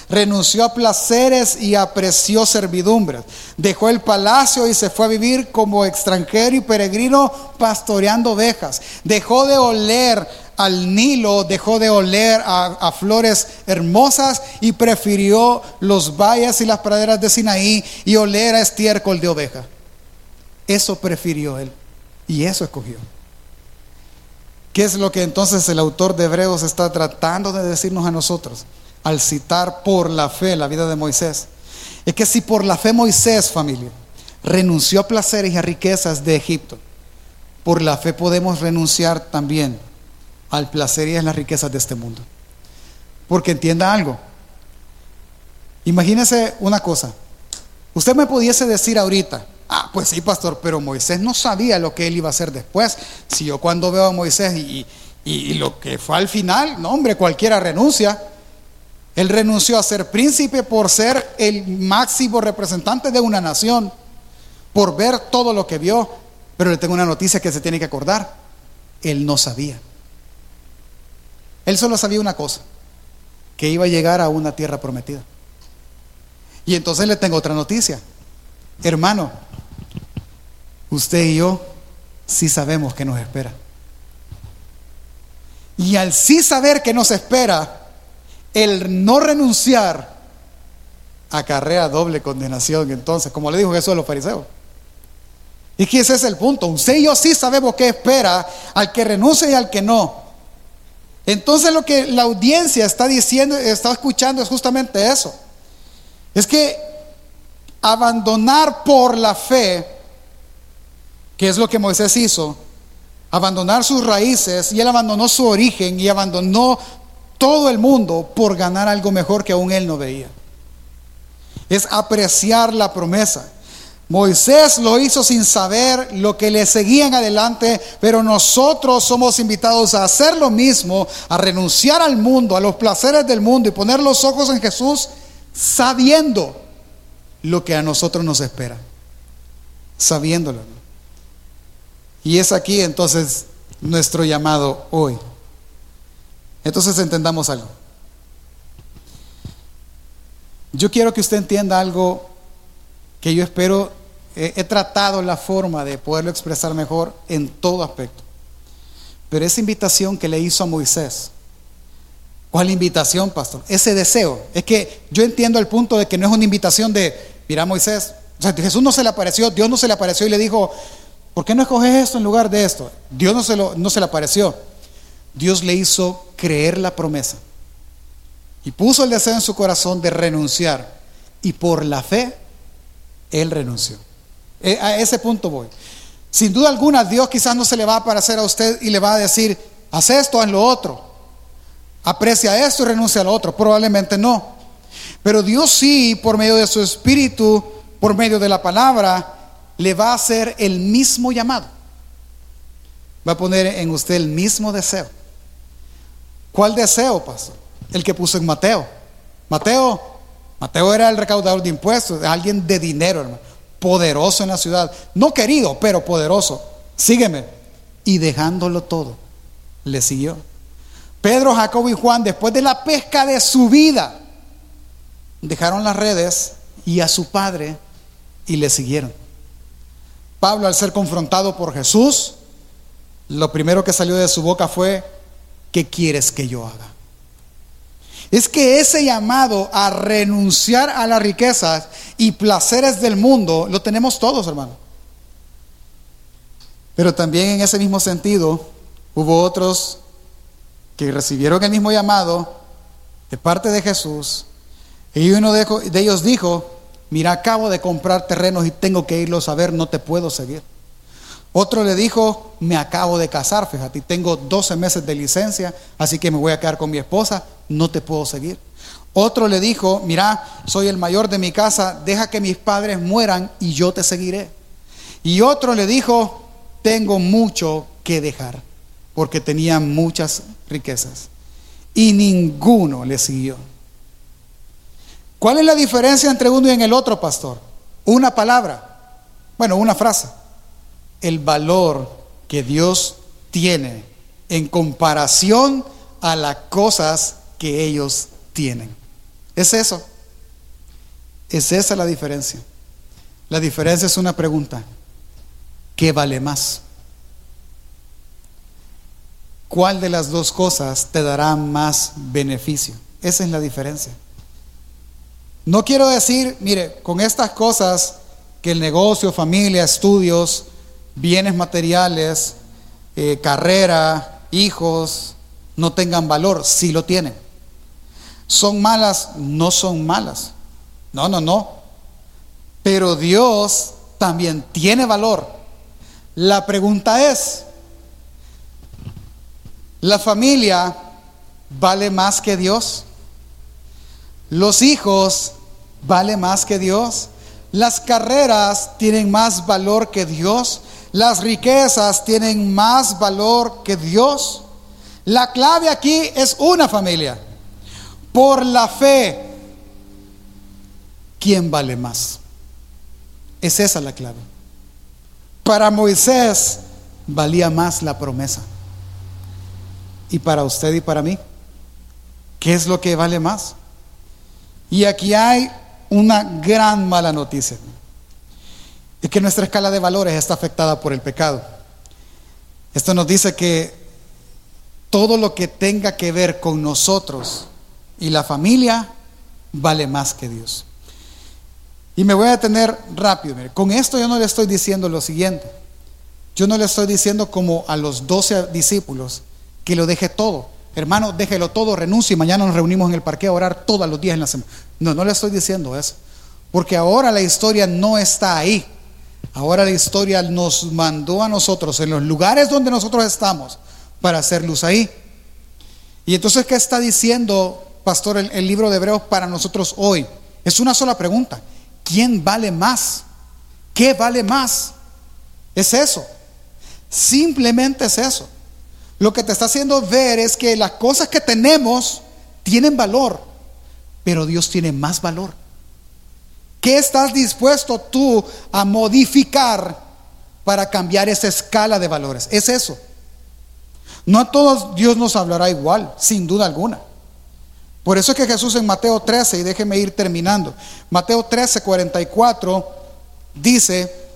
[0.10, 3.22] Renunció a placeres y apreció servidumbres.
[3.58, 8.82] Dejó el palacio y se fue a vivir como extranjero y peregrino pastoreando ovejas.
[9.04, 16.60] Dejó de oler al Nilo, dejó de oler a, flores hermosas y prefirió los valles
[16.62, 19.65] y las praderas de Sinaí y oler a estiércol de oveja.
[20.65, 21.72] Eso prefirió él
[22.28, 22.98] y eso escogió.
[24.74, 28.65] ¿Qué es lo que entonces el autor de Hebreos está tratando de decirnos a nosotros
[29.04, 31.48] al citar por la fe la vida de Moisés?
[32.06, 33.91] Es que si por la fe Moisés, familia,
[34.43, 36.80] renunció a placeres y a riquezas de Egipto,
[37.64, 39.86] por la fe podemos renunciar también
[40.50, 42.22] al placer y a las riquezas de este mundo.
[43.28, 44.18] Porque entienda algo.
[45.86, 47.14] Imagínese una cosa.
[47.93, 52.08] Usted me pudiese decir ahorita, ah, pues sí, pastor, pero Moisés no sabía lo que
[52.08, 52.98] él iba a hacer después.
[53.28, 54.86] Si yo cuando veo a Moisés y,
[55.24, 58.22] y lo que fue al final, no, hombre, cualquiera renuncia.
[59.16, 63.91] Él renunció a ser príncipe por ser el máximo representante de una nación,
[64.74, 66.08] por ver todo lo que vio.
[66.56, 68.36] Pero le tengo una noticia que se tiene que acordar.
[69.02, 69.80] Él no sabía.
[71.68, 72.61] Él solo sabía una cosa,
[73.57, 75.22] que iba a llegar a una tierra prometida.
[76.65, 77.99] Y entonces le tengo otra noticia.
[78.82, 79.30] Hermano,
[80.89, 81.61] usted y yo
[82.26, 83.51] sí sabemos que nos espera.
[85.76, 87.88] Y al sí saber que nos espera,
[88.53, 90.15] el no renunciar
[91.30, 92.91] acarrea doble condenación.
[92.91, 94.45] Entonces, como le dijo Jesús a los fariseos.
[95.78, 96.68] Y que ese es el punto.
[96.68, 100.26] Usted y yo sí sabemos qué espera al que renuncia y al que no.
[101.28, 105.36] Entonces lo que la audiencia está diciendo, está escuchando es justamente eso.
[106.34, 106.78] Es que
[107.82, 109.86] abandonar por la fe,
[111.36, 112.55] que es lo que Moisés hizo,
[113.30, 116.80] abandonar sus raíces y él abandonó su origen y abandonó
[117.38, 120.30] todo el mundo por ganar algo mejor que aún él no veía.
[121.67, 123.51] Es apreciar la promesa.
[124.10, 129.93] Moisés lo hizo sin saber lo que le seguía en adelante, pero nosotros somos invitados
[129.93, 133.99] a hacer lo mismo, a renunciar al mundo, a los placeres del mundo y poner
[133.99, 135.10] los ojos en Jesús
[135.53, 136.55] sabiendo
[137.43, 138.78] lo que a nosotros nos espera,
[139.97, 140.60] sabiéndolo.
[142.24, 143.45] Y es aquí entonces
[143.82, 145.18] nuestro llamado hoy.
[146.64, 147.68] Entonces entendamos algo.
[150.72, 152.36] Yo quiero que usted entienda algo
[153.28, 153.91] que yo espero,
[154.38, 158.23] he, tratado la forma de poderlo expresar mejor en todo aspecto.
[159.28, 161.32] Pero esa invitación que le hizo a Moisés,
[162.49, 163.63] ¿cuál invitación, pastor?
[163.67, 164.41] Ese deseo.
[164.53, 167.13] Es que yo entiendo el punto de que no es una invitación de,
[167.49, 170.30] mira Moisés, o sea, Jesús no se le apareció, Dios no se le apareció y
[170.30, 170.71] le dijo,
[171.34, 172.89] ¿por qué no escoges esto en lugar de esto?
[173.09, 174.55] Dios no se, lo, no se le apareció.
[175.34, 177.36] Dios le hizo creer la promesa
[178.63, 180.95] y puso el deseo en su corazón de renunciar.
[181.41, 182.47] Y por la fe,
[183.32, 183.97] él renunció.
[184.61, 185.67] Eh, a ese punto voy.
[186.30, 188.99] Sin duda alguna, Dios quizás no se le va a aparecer a usted y le
[188.99, 189.57] va a decir,
[189.91, 191.01] haz esto, haz lo otro.
[192.03, 193.55] Aprecia esto y renuncia a lo otro.
[193.55, 194.55] Probablemente no.
[195.23, 197.63] Pero Dios sí, por medio de su espíritu,
[197.99, 199.36] por medio de la palabra,
[199.78, 201.65] le va a hacer el mismo llamado.
[203.28, 205.07] Va a poner en usted el mismo deseo.
[206.51, 207.55] ¿Cuál deseo, pastor?
[207.91, 208.88] El que puso en Mateo.
[209.49, 210.16] Mateo,
[210.60, 213.39] Mateo era el recaudador de impuestos, alguien de dinero, hermano,
[213.80, 214.91] poderoso en la ciudad.
[215.14, 216.62] No querido, pero poderoso.
[216.95, 217.45] Sígueme.
[218.03, 219.18] Y dejándolo todo,
[219.84, 220.38] le siguió.
[221.22, 224.20] Pedro, Jacobo y Juan, después de la pesca de su vida,
[225.41, 226.53] dejaron las redes
[226.86, 227.78] y a su padre
[228.45, 229.14] y le siguieron.
[230.39, 232.36] Pablo, al ser confrontado por Jesús,
[233.28, 235.03] lo primero que salió de su boca fue,
[235.72, 236.88] ¿qué quieres que yo haga?
[238.30, 244.19] Es que ese llamado a renunciar a las riquezas y placeres del mundo lo tenemos
[244.19, 244.75] todos, hermano.
[246.95, 248.69] Pero también en ese mismo sentido
[249.15, 249.99] hubo otros
[250.97, 252.55] que recibieron el mismo llamado
[253.30, 254.45] de parte de Jesús
[255.13, 255.65] y uno de,
[255.95, 256.69] ellos dijo,
[257.09, 260.61] mira, acabo de comprar terrenos y tengo que irlos a ver, no te puedo seguir.
[261.54, 266.30] Otro le dijo, me acabo de casar, fíjate, tengo 12 meses de licencia, así que
[266.30, 268.60] me voy a quedar con mi esposa, no te puedo seguir.
[269.14, 273.50] Otro le dijo, mira, soy el mayor de mi casa, deja que mis padres mueran
[273.60, 274.52] y yo te seguiré.
[275.24, 276.43] Y otro le dijo,
[276.84, 278.62] tengo mucho que dejar,
[279.16, 281.30] porque tenía muchas riquezas.
[281.95, 283.58] Y ninguno le siguió.
[285.39, 287.60] ¿Cuál es la diferencia entre uno y en el otro, pastor?
[288.06, 289.18] Una palabra,
[289.58, 290.28] bueno, una frase
[291.22, 292.09] el valor
[292.47, 293.15] que Dios
[293.51, 294.03] tiene
[294.49, 295.84] en comparación
[296.22, 298.95] a las cosas que ellos tienen.
[299.55, 300.01] Es eso.
[301.49, 302.61] Es esa la diferencia.
[303.49, 304.84] La diferencia es una pregunta.
[305.95, 306.82] ¿Qué vale más?
[309.68, 312.95] ¿Cuál de las dos cosas te dará más beneficio?
[313.22, 314.13] Esa es la diferencia.
[315.65, 318.15] No quiero decir, mire, con estas cosas,
[318.61, 320.65] que el negocio, familia, estudios,
[321.20, 322.55] bienes materiales,
[323.15, 325.36] eh, carrera, hijos,
[325.76, 327.34] no tengan valor, sí lo tienen.
[328.45, 329.32] ¿Son malas?
[329.36, 330.51] No son malas.
[331.11, 331.70] No, no, no.
[332.84, 335.47] Pero Dios también tiene valor.
[336.36, 337.65] La pregunta es,
[340.01, 340.95] ¿la familia
[341.80, 343.03] vale más que Dios?
[344.49, 345.53] ¿Los hijos
[346.03, 347.30] vale más que Dios?
[347.72, 350.82] ¿Las carreras tienen más valor que Dios?
[351.12, 354.64] Las riquezas tienen más valor que Dios.
[355.26, 357.39] La clave aquí es una familia.
[358.32, 359.45] Por la fe,
[361.39, 362.39] ¿quién vale más?
[363.62, 364.38] Es esa la clave.
[365.64, 366.80] Para Moisés
[367.26, 368.62] valía más la promesa.
[370.30, 371.38] Y para usted y para mí,
[372.60, 373.76] ¿qué es lo que vale más?
[374.89, 375.70] Y aquí hay
[376.10, 377.78] una gran mala noticia.
[379.22, 381.61] Es que nuestra escala de valores está afectada por el pecado.
[382.93, 383.93] Esto nos dice que
[385.09, 387.68] todo lo que tenga que ver con nosotros
[388.20, 389.09] y la familia
[389.72, 390.86] vale más que Dios.
[392.15, 393.55] Y me voy a detener rápido.
[393.74, 395.70] Con esto yo no le estoy diciendo lo siguiente.
[396.55, 399.43] Yo no le estoy diciendo como a los doce discípulos
[399.84, 400.70] que lo deje todo.
[400.95, 404.20] Hermano, déjelo todo, renuncie y mañana nos reunimos en el parque a orar todos los
[404.20, 404.70] días en la semana.
[404.99, 406.15] No, no le estoy diciendo eso.
[406.72, 408.84] Porque ahora la historia no está ahí.
[409.53, 413.79] Ahora la historia nos mandó a nosotros en los lugares donde nosotros estamos
[414.21, 415.09] para hacer luz ahí.
[416.27, 420.27] Y entonces, ¿qué está diciendo, pastor, el, libro de Hebreos para nosotros hoy?
[420.63, 421.61] Es una sola pregunta.
[422.03, 423.23] ¿Quién vale más?
[423.93, 424.91] ¿Qué vale más?
[425.73, 426.25] Es eso.
[427.09, 428.47] Simplemente es eso.
[429.19, 432.21] Lo que te está haciendo ver es que las cosas que tenemos
[432.63, 433.41] tienen valor,
[434.23, 435.53] pero Dios tiene más valor.
[436.82, 439.97] ¿Qué estás dispuesto tú a modificar
[440.63, 442.47] para cambiar esa escala de valores?
[442.51, 442.97] Es eso.
[444.25, 446.99] No a todos Dios nos hablará igual, sin duda alguna.
[448.03, 450.73] Por eso es que Jesús en Mateo 13, y déjeme ir terminando,
[451.09, 452.88] Mateo 13, 44,
[453.53, 454.28] dice,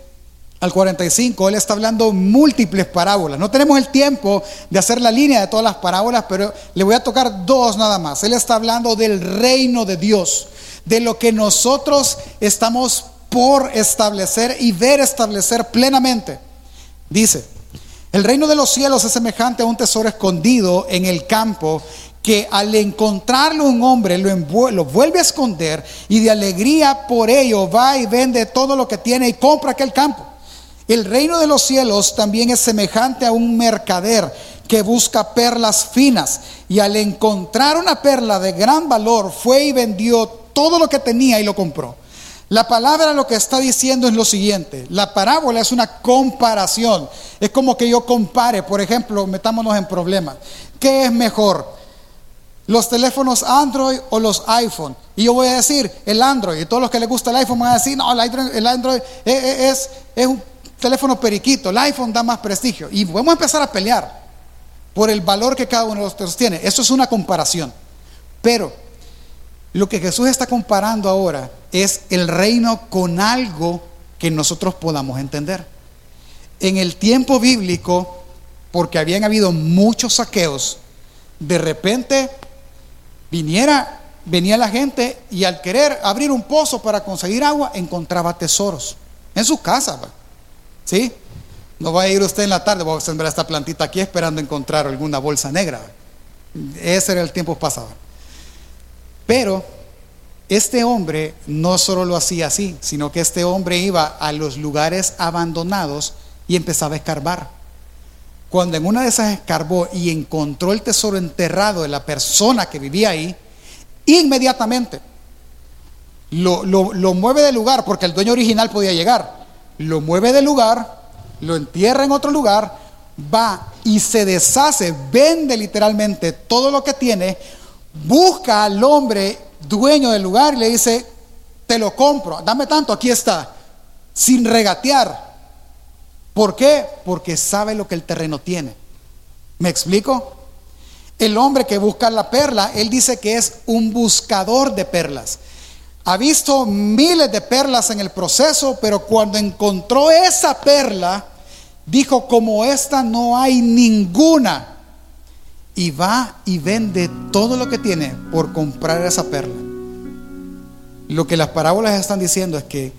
[0.61, 3.39] al 45, él está hablando múltiples parábolas.
[3.39, 6.93] No tenemos el tiempo de hacer la línea de todas las parábolas, pero le voy
[6.93, 8.23] a tocar dos nada más.
[8.23, 10.47] Él está hablando del reino de Dios,
[10.85, 16.39] de lo que nosotros estamos por establecer y ver establecer plenamente.
[17.09, 17.45] Dice,
[18.11, 21.81] el reino de los cielos es semejante a un tesoro escondido en el campo
[22.21, 27.97] que al encontrarlo un hombre lo, vuelve a esconder y de alegría por ello va
[27.97, 30.25] y vende todo lo que tiene y compra aquel campo.
[30.87, 34.31] El reino de los cielos también es semejante a un mercader
[34.67, 40.40] que busca perlas finas y al encontrar una perla de gran valor fue y vendió
[40.53, 41.95] todo lo que tenía y lo compró.
[42.49, 47.49] La palabra lo que está diciendo es lo siguiente, la parábola es una comparación, es
[47.49, 50.35] como que yo compare, por ejemplo, metámonos en problemas,
[50.77, 51.65] ¿qué es mejor?
[52.67, 54.97] ¿Los teléfonos Android o los iPhone?
[55.15, 57.59] Y yo voy a decir, el Android, y todos los que les gusta el iPhone
[57.59, 60.43] van a decir, no, el Android, es, es un
[60.77, 62.89] teléfono periquito, el iPhone da más prestigio.
[62.91, 64.21] Y vamos a empezar a pelear
[64.93, 66.59] por el valor que cada uno de los tiene.
[66.63, 67.71] Eso es una comparación.
[68.41, 68.73] Pero
[69.73, 73.81] lo que Jesús está comparando ahora es el reino con algo
[74.19, 75.65] que nosotros podamos entender.
[76.59, 78.23] En el tiempo bíblico,
[78.71, 80.77] porque habían habido muchos saqueos,
[81.39, 82.29] de repente
[83.31, 88.97] viniera, venía la gente y al querer abrir un pozo para conseguir agua, encontraba tesoros
[89.33, 89.99] en su casa.
[90.83, 91.11] ¿Sí?
[91.79, 94.41] No va a ir usted en la tarde, voy a sembrar esta plantita aquí esperando
[94.41, 95.81] encontrar alguna bolsa negra.
[96.79, 97.87] Ese era el tiempo pasado.
[99.31, 99.63] Pero
[100.49, 105.13] este hombre no solo lo hacía así, sino que este hombre iba a los lugares
[105.19, 106.15] abandonados
[106.49, 107.49] y empezaba a escarbar.
[108.49, 112.77] Cuando en una de esas escarbó y encontró el tesoro enterrado de la persona que
[112.77, 113.33] vivía ahí,
[114.05, 114.99] inmediatamente
[116.31, 119.39] lo, lo mueve del lugar porque el dueño original podía llegar
[119.77, 121.03] lo mueve del lugar,
[121.39, 122.77] lo entierra en otro lugar,
[123.33, 127.37] va y se deshace, vende literalmente todo lo que tiene,
[127.93, 129.37] busca al hombre
[129.67, 131.05] dueño del lugar y le dice,
[131.67, 133.53] te lo compro, dame tanto, aquí está,
[134.13, 135.31] sin regatear.
[136.33, 136.85] ¿Por qué?
[137.05, 138.73] Porque sabe lo que el terreno tiene.
[139.59, 140.33] ¿Me explico?
[141.19, 145.39] El hombre que busca la perla, él dice que es un buscador de perlas.
[146.03, 151.25] Ha visto miles de perlas en el proceso, pero cuando encontró esa perla,
[151.85, 154.79] dijo, como esta no hay ninguna.
[155.81, 159.55] Y va y vende todo lo que tiene por comprar esa perla.
[161.07, 162.93] Lo que las parábolas están diciendo es que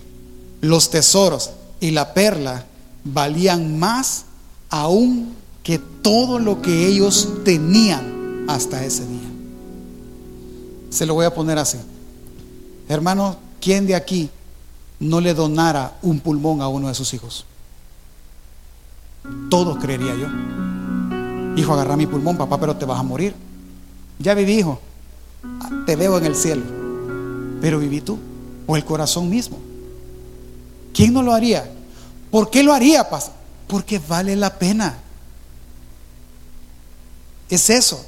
[0.59, 2.65] los tesoros y la perla
[3.05, 4.25] valían más
[4.69, 9.29] aún que todo lo que ellos tenían hasta ese día.
[10.89, 11.77] Se lo voy a poner así.
[12.89, 14.29] Hermano, ¿quién de aquí
[14.99, 17.45] no le donara un pulmón a uno de sus hijos?
[19.49, 20.27] Todos creería yo.
[21.55, 23.35] Hijo, agarra mi pulmón, papá, pero te vas a morir.
[24.19, 24.79] Ya viví, hijo.
[25.85, 26.63] Te veo en el cielo.
[27.61, 28.17] Pero viví tú.
[28.65, 29.59] O el corazón mismo.
[30.93, 31.69] ¿Quién no lo haría?
[32.31, 33.31] ¿Por qué lo haría, paz?
[33.67, 34.97] Porque vale la pena.
[37.49, 38.03] Es eso.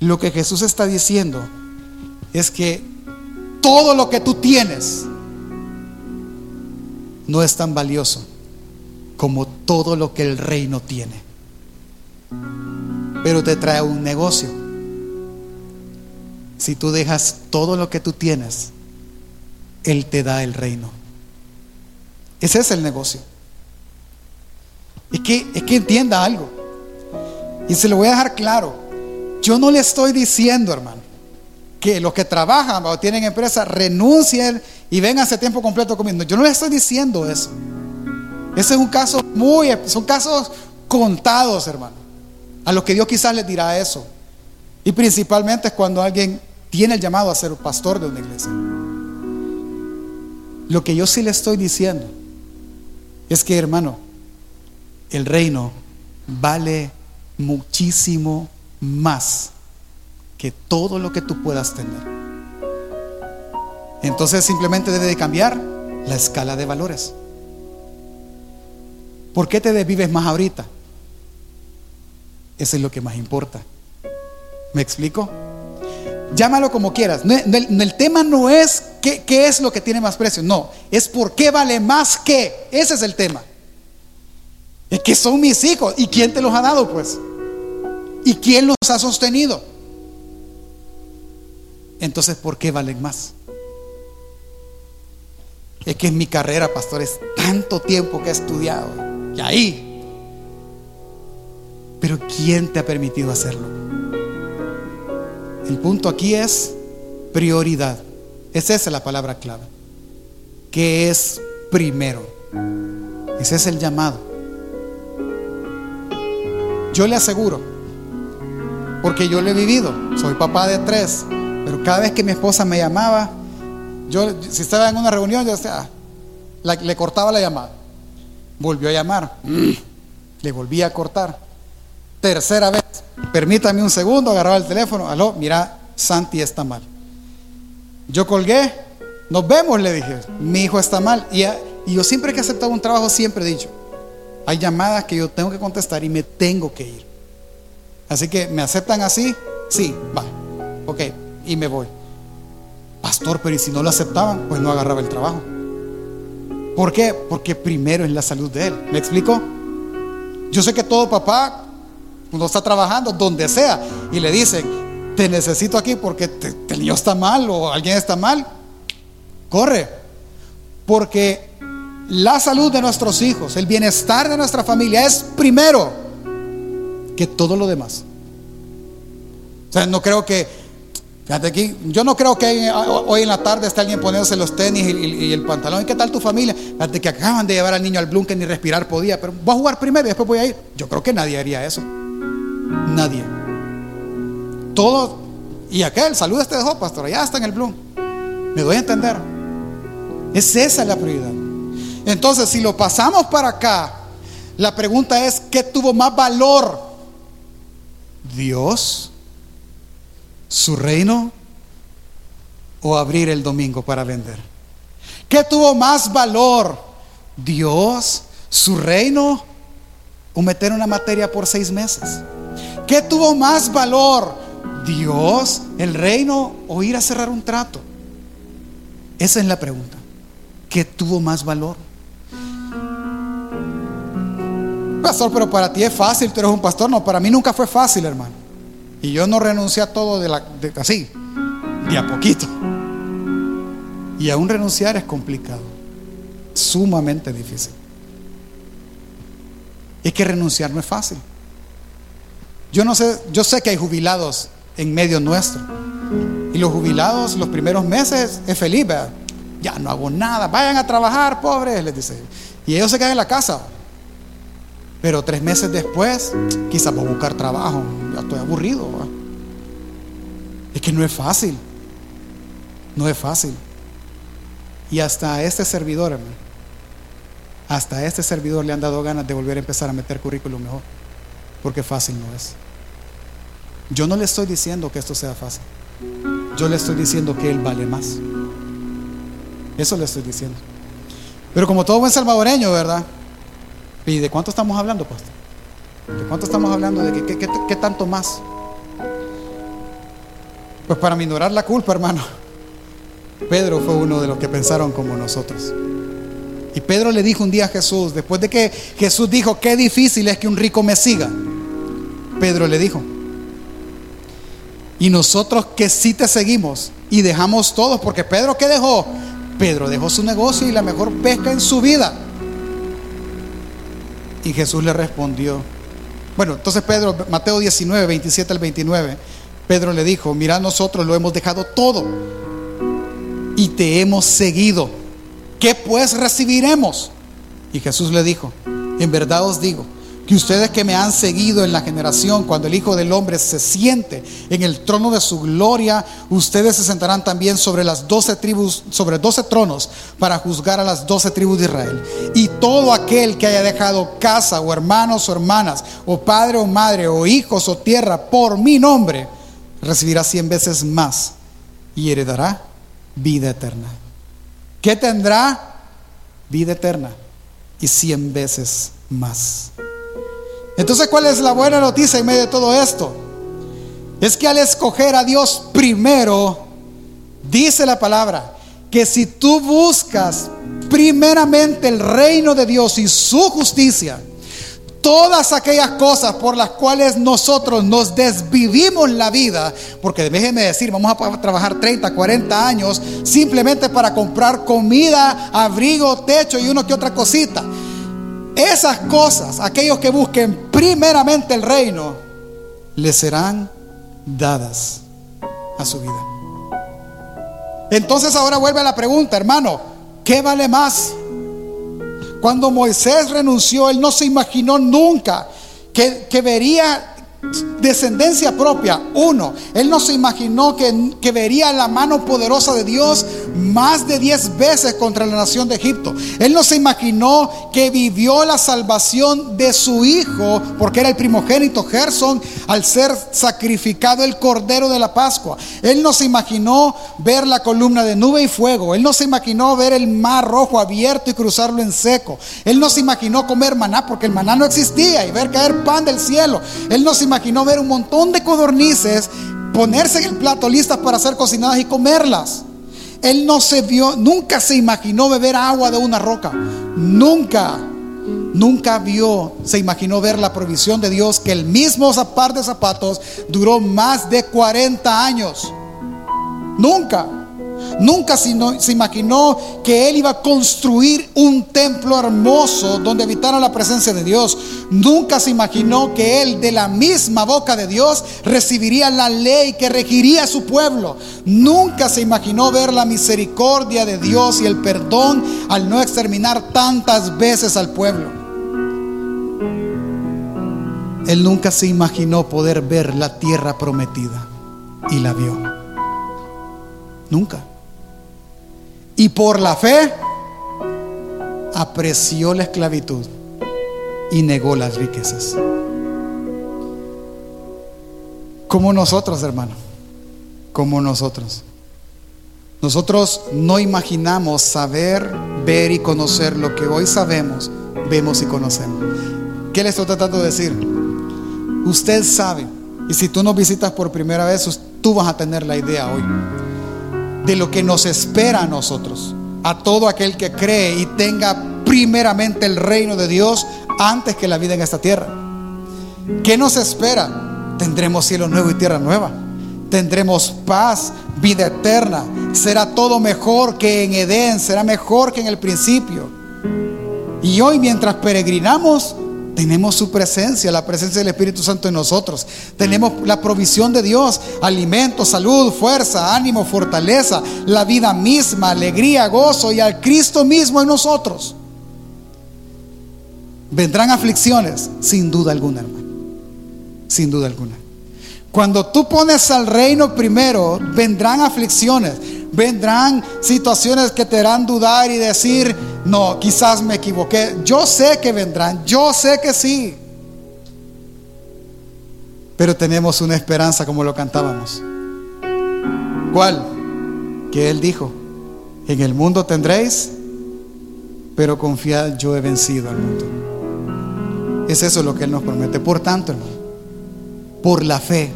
[0.00, 1.42] Lo que Jesús está diciendo
[2.32, 2.82] es que
[3.60, 5.04] todo lo que tú tienes
[7.26, 8.26] no es tan valioso
[9.16, 11.31] como todo lo que el reino tiene.
[13.22, 14.48] Pero te trae un negocio.
[16.58, 18.70] Si tú dejas todo lo que tú tienes,
[19.84, 20.90] Él te da el reino.
[22.40, 23.20] Ese es el negocio.
[25.12, 26.50] Es que, es que entienda algo.
[27.68, 28.74] Y se lo voy a dejar claro.
[29.42, 31.02] Yo no le estoy diciendo, hermano,
[31.80, 36.22] que los que trabajan o tienen empresa renuncien y vengan ese tiempo completo comiendo.
[36.24, 37.50] Yo no le estoy diciendo eso.
[38.54, 40.50] Ese es un caso muy, son casos
[40.86, 42.01] contados, hermano.
[42.64, 44.06] A los que Dios quizás les dirá eso.
[44.84, 46.40] Y principalmente es cuando alguien
[46.70, 48.50] tiene el llamado a ser pastor de una iglesia.
[50.68, 52.06] Lo que yo sí le estoy diciendo
[53.28, 53.98] es que, hermano,
[55.10, 55.72] el reino
[56.26, 56.90] vale
[57.38, 58.48] muchísimo
[58.80, 59.50] más
[60.38, 62.00] que todo lo que tú puedas tener.
[64.02, 65.56] Entonces simplemente debe de cambiar
[66.06, 67.14] la escala de valores.
[69.32, 70.66] ¿Por qué te desvives más ahorita?
[72.58, 73.60] Eso es lo que más importa.
[74.74, 75.28] ¿Me explico?
[76.34, 77.22] Llámalo como quieras.
[77.24, 81.34] el, tema no es qué, qué es lo que tiene más precio, no, es por
[81.34, 82.68] qué vale más que.
[82.70, 83.42] Ese es el tema.
[84.92, 85.94] Es que son mis hijos.
[85.96, 87.18] ¿Y quién te los ha dado, pues?
[88.24, 89.62] ¿Y quién los ha sostenido?
[91.98, 93.32] Entonces, ¿por qué valen más?
[95.84, 98.88] Es que en mi carrera, pastor, es tanto tiempo que he estudiado.
[99.34, 99.91] Y ahí.
[102.02, 103.64] Pero ¿quién te ha permitido hacerlo?
[105.68, 106.74] El punto aquí es
[107.32, 107.96] prioridad.
[108.52, 109.62] Esa es la palabra clave.
[110.72, 111.40] ¿Qué es
[111.70, 112.26] primero?
[113.38, 114.18] Ese es el llamado.
[116.92, 117.60] Yo le aseguro,
[119.00, 121.24] porque yo lo he vivido, soy papá de tres,
[121.64, 123.30] pero cada vez que mi esposa me llamaba,
[124.10, 125.88] yo si estaba en una reunión, yo decía,
[126.64, 127.70] le cortaba la llamada.
[128.58, 129.36] Volvió a llamar,
[130.42, 131.51] le volví a cortar.
[132.22, 132.84] Tercera vez,
[133.32, 136.80] permítame un segundo, agarraba el teléfono, aló, mira, Santi está mal.
[138.06, 138.72] Yo colgué,
[139.28, 141.26] nos vemos, le dije, mi hijo está mal.
[141.32, 141.42] Y,
[141.84, 143.68] y yo siempre que he aceptado un trabajo, siempre he dicho,
[144.46, 147.04] hay llamadas que yo tengo que contestar y me tengo que ir.
[148.08, 149.34] Así que me aceptan así,
[149.68, 150.22] sí, va,
[150.86, 151.00] ok,
[151.44, 151.88] y me voy.
[153.00, 154.46] Pastor, pero ¿y si no lo aceptaban?
[154.48, 155.42] Pues no agarraba el trabajo.
[156.76, 157.12] ¿Por qué?
[157.28, 158.74] Porque primero es la salud de él.
[158.92, 159.42] ¿Me explico?
[160.52, 161.64] Yo sé que todo papá
[162.32, 163.80] uno está trabajando donde sea
[164.10, 166.30] y le dicen, te necesito aquí porque
[166.68, 168.46] el niño está mal o alguien está mal,
[169.48, 169.88] corre.
[170.86, 171.50] Porque
[172.08, 175.92] la salud de nuestros hijos, el bienestar de nuestra familia es primero
[177.16, 178.04] que todo lo demás.
[179.68, 180.46] O sea, no creo que,
[181.26, 182.70] fíjate aquí, yo no creo que
[183.06, 185.82] hoy en la tarde esté alguien poniéndose los tenis y, el pantalón.
[185.82, 186.54] ¿Y qué tal tu familia?
[186.54, 189.54] Fíjate que acaban de llevar al niño al Blum que ni respirar podía, pero voy
[189.54, 190.56] a jugar primero y después voy a ir.
[190.76, 191.82] Yo creo que nadie haría eso.
[192.72, 193.24] Nadie.
[194.74, 195.18] Todo.
[195.70, 197.74] Y aquel, salud este dejó, pastor, ya está en el Bloom.
[198.54, 199.16] Me doy a entender.
[200.34, 201.30] Es esa la prioridad.
[202.04, 203.94] Entonces, si lo pasamos para acá,
[204.56, 206.78] la pregunta es, ¿qué tuvo más valor?
[208.34, 209.10] ¿Dios?
[210.48, 211.32] ¿Su reino?
[212.82, 214.38] ¿O abrir el domingo para vender?
[215.28, 216.78] ¿Qué tuvo más valor?
[217.36, 218.24] ¿Dios?
[218.50, 219.42] ¿Su reino?
[220.34, 222.20] ¿O meter una materia por seis meses?
[222.86, 224.34] ¿Qué tuvo más valor?
[224.86, 227.80] ¿Dios, el reino o ir a cerrar un trato?
[229.18, 229.96] Esa es la pregunta.
[230.68, 231.76] ¿Qué tuvo más valor?
[235.02, 236.88] Pastor, pero para ti es fácil, tú eres un pastor.
[236.88, 238.32] No, para mí nunca fue fácil, hermano.
[239.00, 240.44] Y yo no renuncié a todo de la,
[240.76, 241.08] así,
[241.90, 242.46] de a poquito.
[244.18, 245.62] Y aún renunciar es complicado,
[246.54, 247.72] sumamente difícil.
[250.04, 251.18] Es que renunciar no es fácil.
[252.72, 255.60] Yo no sé, yo sé que hay jubilados en medio nuestro.
[256.54, 258.86] Y los jubilados los primeros meses es feliz,
[259.60, 262.20] Ya no hago nada, vayan a trabajar, pobres, les dice.
[262.66, 263.60] Y ellos se quedan en la casa.
[265.02, 266.32] Pero tres meses después,
[266.70, 267.82] quizás voy a buscar trabajo.
[268.14, 268.88] Ya estoy aburrido.
[270.74, 271.56] Es que no es fácil.
[272.96, 273.54] No es fácil.
[274.90, 276.30] Y hasta este servidor, hermano,
[277.68, 280.82] hasta este servidor le han dado ganas de volver a empezar a meter currículum mejor.
[281.62, 282.54] Porque fácil no es.
[283.90, 285.62] Yo no le estoy diciendo que esto sea fácil.
[286.56, 288.16] Yo le estoy diciendo que Él vale más.
[289.78, 290.56] Eso le estoy diciendo.
[291.54, 293.04] Pero como todo buen salvadoreño, ¿verdad?
[294.06, 295.30] ¿Y de cuánto estamos hablando, pastor?
[296.18, 297.02] ¿De cuánto estamos hablando?
[297.02, 297.38] ¿De qué,
[297.68, 298.40] qué tanto más?
[300.86, 302.22] Pues para minorar la culpa, hermano.
[303.48, 305.72] Pedro fue uno de los que pensaron como nosotros.
[306.74, 310.28] Y Pedro le dijo un día a Jesús, después de que Jesús dijo, qué difícil
[310.28, 311.30] es que un rico me siga.
[312.42, 313.00] Pedro le dijo,
[314.98, 319.06] y nosotros que sí te seguimos y dejamos todos, porque Pedro ¿qué dejó?
[319.60, 322.12] Pedro dejó su negocio y la mejor pesca en su vida.
[324.42, 325.62] Y Jesús le respondió.
[326.36, 329.16] Bueno, entonces Pedro, Mateo 19, 27 al 29,
[329.68, 332.04] Pedro le dijo, mira, nosotros lo hemos dejado todo
[333.56, 334.90] y te hemos seguido.
[335.60, 337.12] ¿Qué pues recibiremos?
[337.72, 338.52] Y Jesús le dijo,
[338.98, 339.86] en verdad os digo,
[340.32, 343.60] que ustedes que me han seguido en la generación, cuando el Hijo del Hombre se
[343.60, 348.82] siente en el trono de su gloria, ustedes se sentarán también sobre las doce tribus,
[348.88, 352.02] sobre doce tronos, para juzgar a las doce tribus de Israel.
[352.34, 357.08] Y todo aquel que haya dejado casa, o hermanos o hermanas, o padre o madre,
[357.08, 359.28] o hijos o tierra, por mi nombre,
[359.82, 361.32] recibirá cien veces más
[361.94, 362.62] y heredará
[363.16, 363.88] vida eterna.
[364.80, 365.74] ¿Qué tendrá?
[366.48, 367.10] Vida eterna
[367.82, 369.71] y cien veces más.
[370.76, 373.14] Entonces, ¿cuál es la buena noticia en medio de todo esto?
[374.20, 376.58] Es que al escoger a Dios primero,
[377.50, 378.56] dice la palabra,
[378.90, 380.48] que si tú buscas
[380.88, 384.20] primeramente el reino de Dios y su justicia,
[385.02, 391.12] todas aquellas cosas por las cuales nosotros nos desvivimos la vida, porque déjenme decir, vamos
[391.12, 397.12] a trabajar 30, 40 años simplemente para comprar comida, abrigo, techo y uno que otra
[397.12, 397.62] cosita.
[398.56, 402.14] Esas cosas, aquellos que busquen primeramente el reino,
[402.96, 403.70] les serán
[404.26, 405.00] dadas
[405.78, 406.12] a su vida.
[407.90, 409.80] Entonces ahora vuelve a la pregunta, hermano,
[410.24, 411.12] ¿qué vale más?
[412.40, 415.46] Cuando Moisés renunció, él no se imaginó nunca
[415.92, 417.11] que, que vería
[417.80, 423.26] descendencia propia, uno, él no se imaginó que, que, vería la mano poderosa de Dios
[423.56, 426.14] más de diez veces contra la nación de Egipto.
[426.38, 431.84] Él no se imaginó que vivió la salvación de su hijo, porque era el primogénito
[431.84, 435.56] Gerson, al ser sacrificado el cordero de la Pascua.
[435.82, 438.94] Él no se imaginó ver la columna de nube y fuego.
[438.94, 442.38] Él no se imaginó ver el mar rojo abierto y cruzarlo en seco.
[442.64, 446.04] Él no se imaginó comer maná, porque el maná no existía, y ver caer pan
[446.04, 446.60] del cielo.
[446.88, 449.30] Él no se imaginó ver un montón de codornices
[449.72, 452.64] ponerse en el plato listas para ser cocinadas y comerlas.
[453.22, 456.50] Él no se vio, nunca se imaginó beber agua de una roca.
[456.50, 457.78] Nunca,
[458.52, 463.18] nunca vio, se imaginó ver la provisión de Dios que el mismo par de zapatos
[463.48, 465.72] duró más de 40 años.
[466.78, 467.41] Nunca.
[468.00, 468.50] Nunca se
[468.92, 474.56] imaginó que él iba a construir un templo hermoso donde habitara la presencia de Dios.
[474.90, 479.88] Nunca se imaginó que él de la misma boca de Dios recibiría la ley que
[479.88, 481.16] regiría a su pueblo.
[481.44, 487.36] Nunca se imaginó ver la misericordia de Dios y el perdón al no exterminar tantas
[487.38, 488.42] veces al pueblo.
[491.26, 494.46] Él nunca se imaginó poder ver la tierra prometida
[495.10, 495.56] y la vio.
[497.30, 497.71] Nunca.
[499.22, 500.12] Y por la fe
[501.76, 503.24] apreció la esclavitud
[504.32, 505.54] y negó las riquezas.
[508.66, 509.74] Como nosotros, hermano,
[510.72, 511.62] como nosotros.
[512.80, 515.32] Nosotros no imaginamos saber,
[515.64, 517.70] ver y conocer lo que hoy sabemos,
[518.10, 519.04] vemos y conocemos.
[519.72, 520.72] ¿Qué le estoy tratando de decir?
[521.86, 522.66] Usted sabe,
[523.08, 526.24] y si tú nos visitas por primera vez, tú vas a tener la idea hoy
[527.44, 532.66] de lo que nos espera a nosotros, a todo aquel que cree y tenga primeramente
[532.66, 533.66] el reino de Dios
[533.98, 535.26] antes que la vida en esta tierra.
[536.42, 537.76] ¿Qué nos espera?
[537.78, 539.30] Tendremos cielo nuevo y tierra nueva.
[539.90, 542.24] Tendremos paz, vida eterna.
[542.52, 546.30] Será todo mejor que en Edén, será mejor que en el principio.
[547.42, 549.16] Y hoy mientras peregrinamos,
[549.54, 552.46] tenemos su presencia, la presencia del Espíritu Santo en nosotros.
[552.76, 559.72] Tenemos la provisión de Dios, alimento, salud, fuerza, ánimo, fortaleza, la vida misma, alegría, gozo
[559.72, 561.54] y al Cristo mismo en nosotros.
[563.70, 566.08] Vendrán aflicciones, sin duda alguna, hermano.
[567.08, 567.76] Sin duda alguna.
[568.50, 572.12] Cuando tú pones al reino primero, vendrán aflicciones,
[572.52, 575.74] vendrán situaciones que te harán dudar y decir,
[576.04, 577.56] no, quizás me equivoqué.
[577.64, 579.96] Yo sé que vendrán, yo sé que sí.
[582.56, 584.82] Pero tenemos una esperanza como lo cantábamos.
[586.32, 586.64] ¿Cuál?
[587.50, 588.12] Que Él dijo,
[588.86, 590.10] en el mundo tendréis,
[591.34, 594.66] pero confiad, yo he vencido al mundo.
[594.68, 595.80] Es eso lo que Él nos promete.
[595.80, 596.52] Por tanto, hermano,
[597.62, 598.32] por la fe,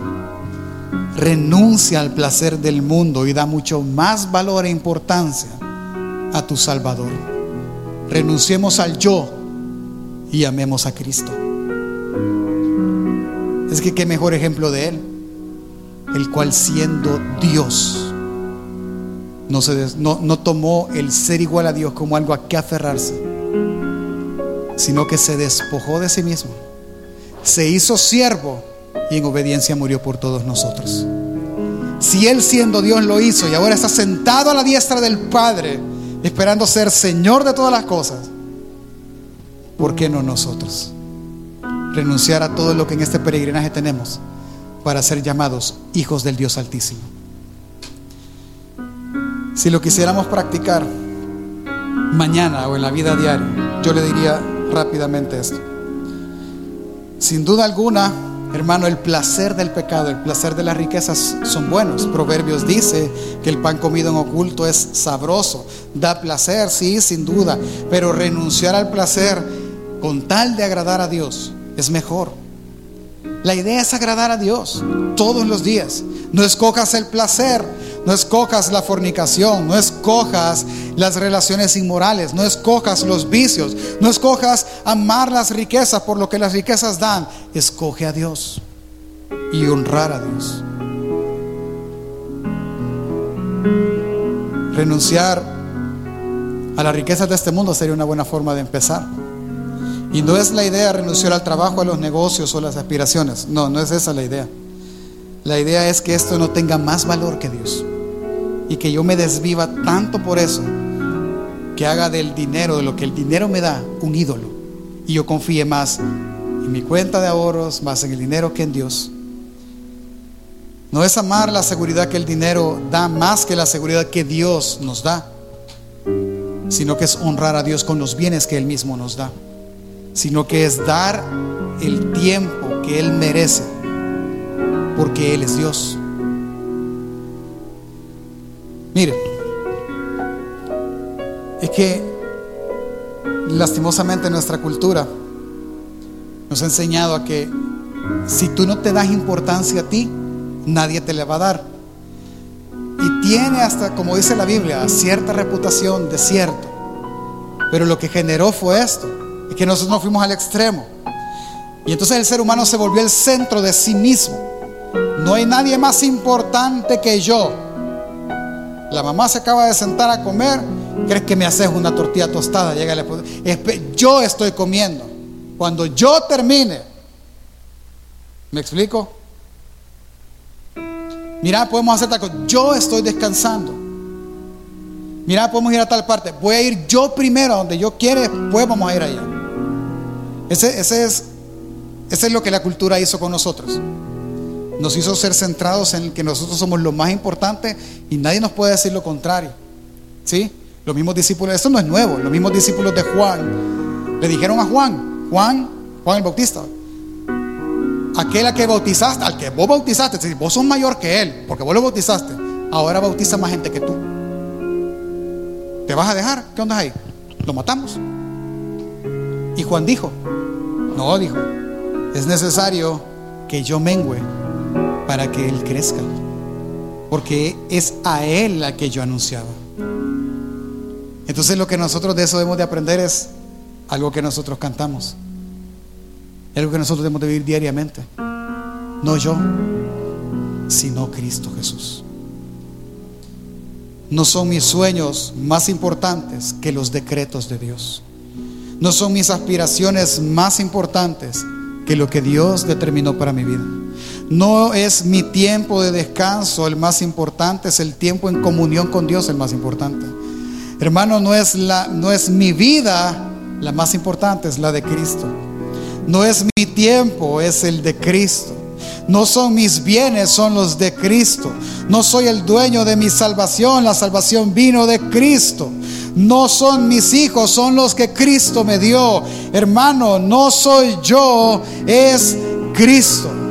[1.17, 5.51] renuncia al placer del mundo y da mucho más valor e importancia
[6.33, 7.37] a tu Salvador
[8.09, 9.29] renunciemos al yo
[10.31, 11.33] y amemos a Cristo.
[13.71, 15.01] Es que qué mejor ejemplo de Él,
[16.15, 18.13] el cual siendo Dios,
[19.49, 23.21] no, se no, no tomó el ser igual a Dios como algo a que aferrarse,
[24.77, 26.51] sino que se despojó de sí mismo,
[27.43, 28.63] se hizo siervo
[29.11, 31.07] y en obediencia murió por todos nosotros.
[31.99, 35.81] Si Él siendo Dios lo hizo y ahora está sentado a la diestra del Padre,
[36.23, 38.19] esperando ser Señor de todas las cosas,
[39.79, 40.93] ¿por qué no nosotros?
[41.95, 44.21] Renunciar a todo lo que en este peregrinaje tenemos
[44.85, 47.01] para ser llamados hijos del Dios Altísimo.
[49.55, 50.85] Si lo quisiéramos practicar
[52.13, 54.39] mañana o en la vida diaria, yo le diría
[54.71, 55.59] rápidamente esto.
[57.19, 58.13] Sin duda alguna,
[58.57, 62.07] hermano, el placer del pecado, el placer de las riquezas son buenos.
[62.07, 63.11] Proverbios dice
[63.45, 67.59] que el pan comido en oculto es sabroso, da placer, sí, sin duda,
[67.91, 69.43] pero renunciar al placer
[70.01, 72.33] con tal de agradar a Dios es mejor.
[73.43, 74.83] La idea es agradar a Dios
[75.17, 76.03] todos los días.
[76.33, 77.65] No escojas el placer,
[78.07, 84.65] no escojas la fornicación, no escojas las relaciones inmorales, no escojas los vicios, no escojas
[84.85, 87.27] amar las riquezas por lo que las riquezas dan.
[87.53, 88.63] Escoge a Dios
[89.53, 90.63] y honrar a Dios.
[94.77, 95.43] Renunciar
[96.77, 99.05] a las riquezas de este mundo sería una buena forma de empezar.
[100.13, 103.49] Y no es la idea renunciar al trabajo, a los negocios o las aspiraciones.
[103.49, 104.47] No, no es esa la idea.
[105.43, 107.85] La idea es que esto no tenga más valor que Dios
[108.69, 110.63] y que yo me desviva tanto por eso,
[111.77, 114.49] que haga del dinero, de lo que el dinero me da, un ídolo.
[115.07, 118.73] Y yo confíe más en mi cuenta de ahorros, más en el dinero que en
[118.73, 119.11] Dios.
[120.91, 124.79] No es amar la seguridad que el dinero da más que la seguridad que Dios
[124.81, 125.31] nos da,
[126.69, 129.31] sino que es honrar a Dios con los bienes que Él mismo nos da,
[130.15, 131.23] sino que es dar
[131.81, 133.63] el tiempo que Él merece,
[134.97, 135.99] porque Él es Dios.
[138.97, 139.15] Mire,
[141.61, 142.03] es que
[143.51, 145.07] lastimosamente nuestra cultura
[146.49, 147.47] nos ha enseñado a que
[148.27, 150.11] si tú no te das importancia a ti,
[150.65, 151.65] nadie te la va a dar.
[152.99, 156.67] Y tiene hasta, como dice la Biblia, cierta reputación de cierto.
[157.71, 159.07] Pero lo que generó fue esto,
[159.51, 160.87] es que nosotros nos fuimos al extremo.
[161.85, 164.39] Y entonces el ser humano se volvió el centro de sí mismo.
[165.19, 167.66] No hay nadie más importante que yo.
[168.91, 170.61] La mamá se acaba de sentar a comer.
[171.07, 172.75] ¿Crees que me haces una tortilla tostada?
[172.75, 173.05] Llega
[173.95, 175.05] Yo estoy comiendo.
[175.59, 176.81] Cuando yo termine,
[178.51, 179.13] ¿me explico?
[181.43, 182.35] Mira, podemos hacer tal cosa.
[182.47, 183.73] Yo estoy descansando.
[185.27, 186.33] Mira, podemos ir a tal parte.
[186.41, 189.23] Voy a ir yo primero a donde yo quiera, después vamos a ir allá.
[190.49, 193.81] Ese, es, ese es lo que la cultura hizo con nosotros.
[194.81, 197.77] Nos hizo ser centrados en que nosotros somos lo más importante
[198.11, 199.51] y nadie nos puede decir lo contrario.
[200.25, 200.51] ¿Sí?
[200.85, 204.65] Los mismos discípulos, esto no es nuevo, los mismos discípulos de Juan le dijeron a
[204.65, 205.69] Juan, Juan,
[206.05, 206.63] Juan el Bautista,
[208.17, 211.75] aquel a que bautizaste, al que vos bautizaste, vos sos mayor que él, porque vos
[211.75, 212.33] lo bautizaste,
[212.71, 213.95] ahora bautiza más gente que tú.
[215.87, 216.45] ¿Te vas a dejar?
[216.55, 216.93] ¿Qué onda ahí?
[217.45, 217.99] Lo matamos.
[219.57, 220.11] Y Juan dijo,
[220.97, 221.37] no, dijo,
[222.15, 223.01] es necesario
[223.49, 224.21] que yo mengüe
[225.07, 226.01] para que Él crezca.
[227.11, 229.49] Porque es a Él la que yo anunciaba.
[231.27, 233.31] Entonces lo que nosotros de eso debemos de aprender es
[233.89, 235.17] algo que nosotros cantamos.
[236.55, 238.03] algo que nosotros debemos de vivir diariamente.
[239.03, 239.37] No yo,
[240.69, 242.03] sino Cristo Jesús.
[244.09, 248.03] No son mis sueños más importantes que los decretos de Dios.
[248.81, 251.45] No son mis aspiraciones más importantes
[251.87, 253.65] que lo que Dios determinó para mi vida.
[254.29, 259.07] No es mi tiempo de descanso el más importante, es el tiempo en comunión con
[259.07, 260.05] Dios el más importante.
[260.81, 265.27] Hermano, no es, la, no es mi vida la más importante, es la de Cristo.
[266.09, 268.53] No es mi tiempo, es el de Cristo.
[269.07, 271.53] No son mis bienes, son los de Cristo.
[271.89, 275.71] No soy el dueño de mi salvación, la salvación vino de Cristo.
[276.17, 279.23] No son mis hijos, son los que Cristo me dio.
[279.53, 282.37] Hermano, no soy yo, es
[282.75, 283.46] Cristo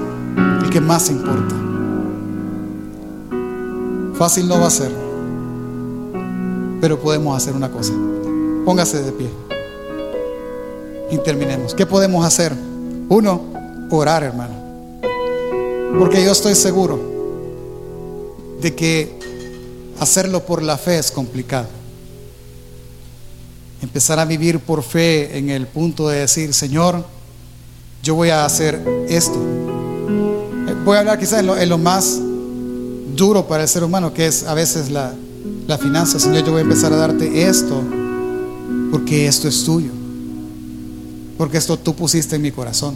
[0.82, 1.55] más importa.
[4.17, 4.91] Fácil no va a ser,
[6.82, 7.93] pero podemos hacer una cosa.
[8.65, 9.30] Póngase de pie
[11.11, 11.73] y terminemos.
[11.73, 12.53] ¿Qué podemos hacer?
[13.09, 13.41] Uno,
[13.91, 14.53] orar, hermano.
[15.99, 16.99] Porque yo estoy seguro
[18.61, 19.19] de que
[19.99, 21.67] hacerlo por la fe es complicado
[23.82, 27.05] empezar a vivir por fe en el punto de decir, Señor,
[28.03, 29.39] yo voy a hacer esto.
[30.86, 32.20] Voy a hablar quizás en lo, más
[33.16, 35.14] duro para el ser humano, que es a veces la,
[35.66, 36.20] la finanza.
[36.20, 37.82] Señor, yo voy a empezar a darte esto,
[38.92, 39.90] porque esto es tuyo.
[41.40, 42.96] porque esto tú pusiste en mi corazón.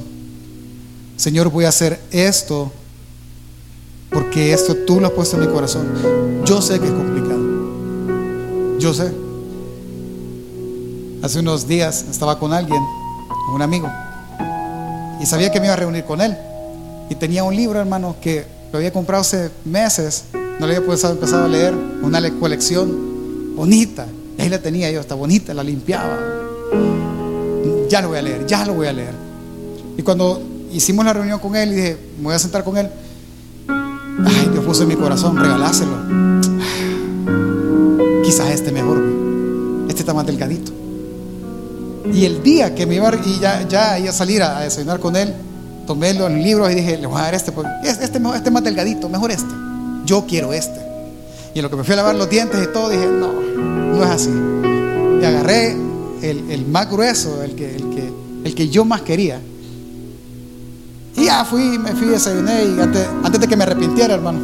[1.17, 2.71] Señor, voy a hacer esto
[4.11, 5.87] porque esto tú lo has puesto en mi corazón.
[6.45, 7.39] Yo sé que es complicado.
[8.77, 9.11] Yo sé.
[11.23, 12.81] Hace unos días estaba con alguien,
[13.47, 13.89] con un amigo,
[15.19, 16.37] y sabía que me iba a reunir con él.
[17.09, 21.45] Y tenía un libro, hermano, que lo había comprado hace meses, no le había empezado
[21.45, 24.05] a leer, una colección bonita.
[24.37, 26.17] Y ahí la tenía yo, está bonita, la limpiaba.
[27.89, 29.13] Ya lo voy a leer, ya lo voy a leer.
[29.97, 30.41] Y cuando
[30.71, 32.89] hicimos la reunión con él, dije, me voy a sentar con él.
[33.67, 35.97] Ay, Dios puso en mi corazón, regaláselo.
[38.23, 39.01] Quizás este mejor,
[39.89, 40.71] este está más delgadito.
[42.13, 45.15] Y el día que me iba y ya, ya iba a salir a, desayunar con
[45.15, 45.33] él,
[45.89, 47.51] tomé los libros y dije, le voy a dar este,
[47.83, 49.51] este, este, este más delgadito, mejor este.
[50.05, 50.79] Yo quiero este.
[51.55, 54.03] Y en lo que me fui a lavar los dientes y todo, dije, no, no
[54.03, 54.29] es así.
[54.29, 55.75] Y agarré
[56.21, 58.13] el, más grueso, el que, el, que,
[58.43, 59.41] el que yo más quería.
[61.17, 64.41] Y ya fui, me fui, desayuné y antes, antes de que me arrepintiera, hermano,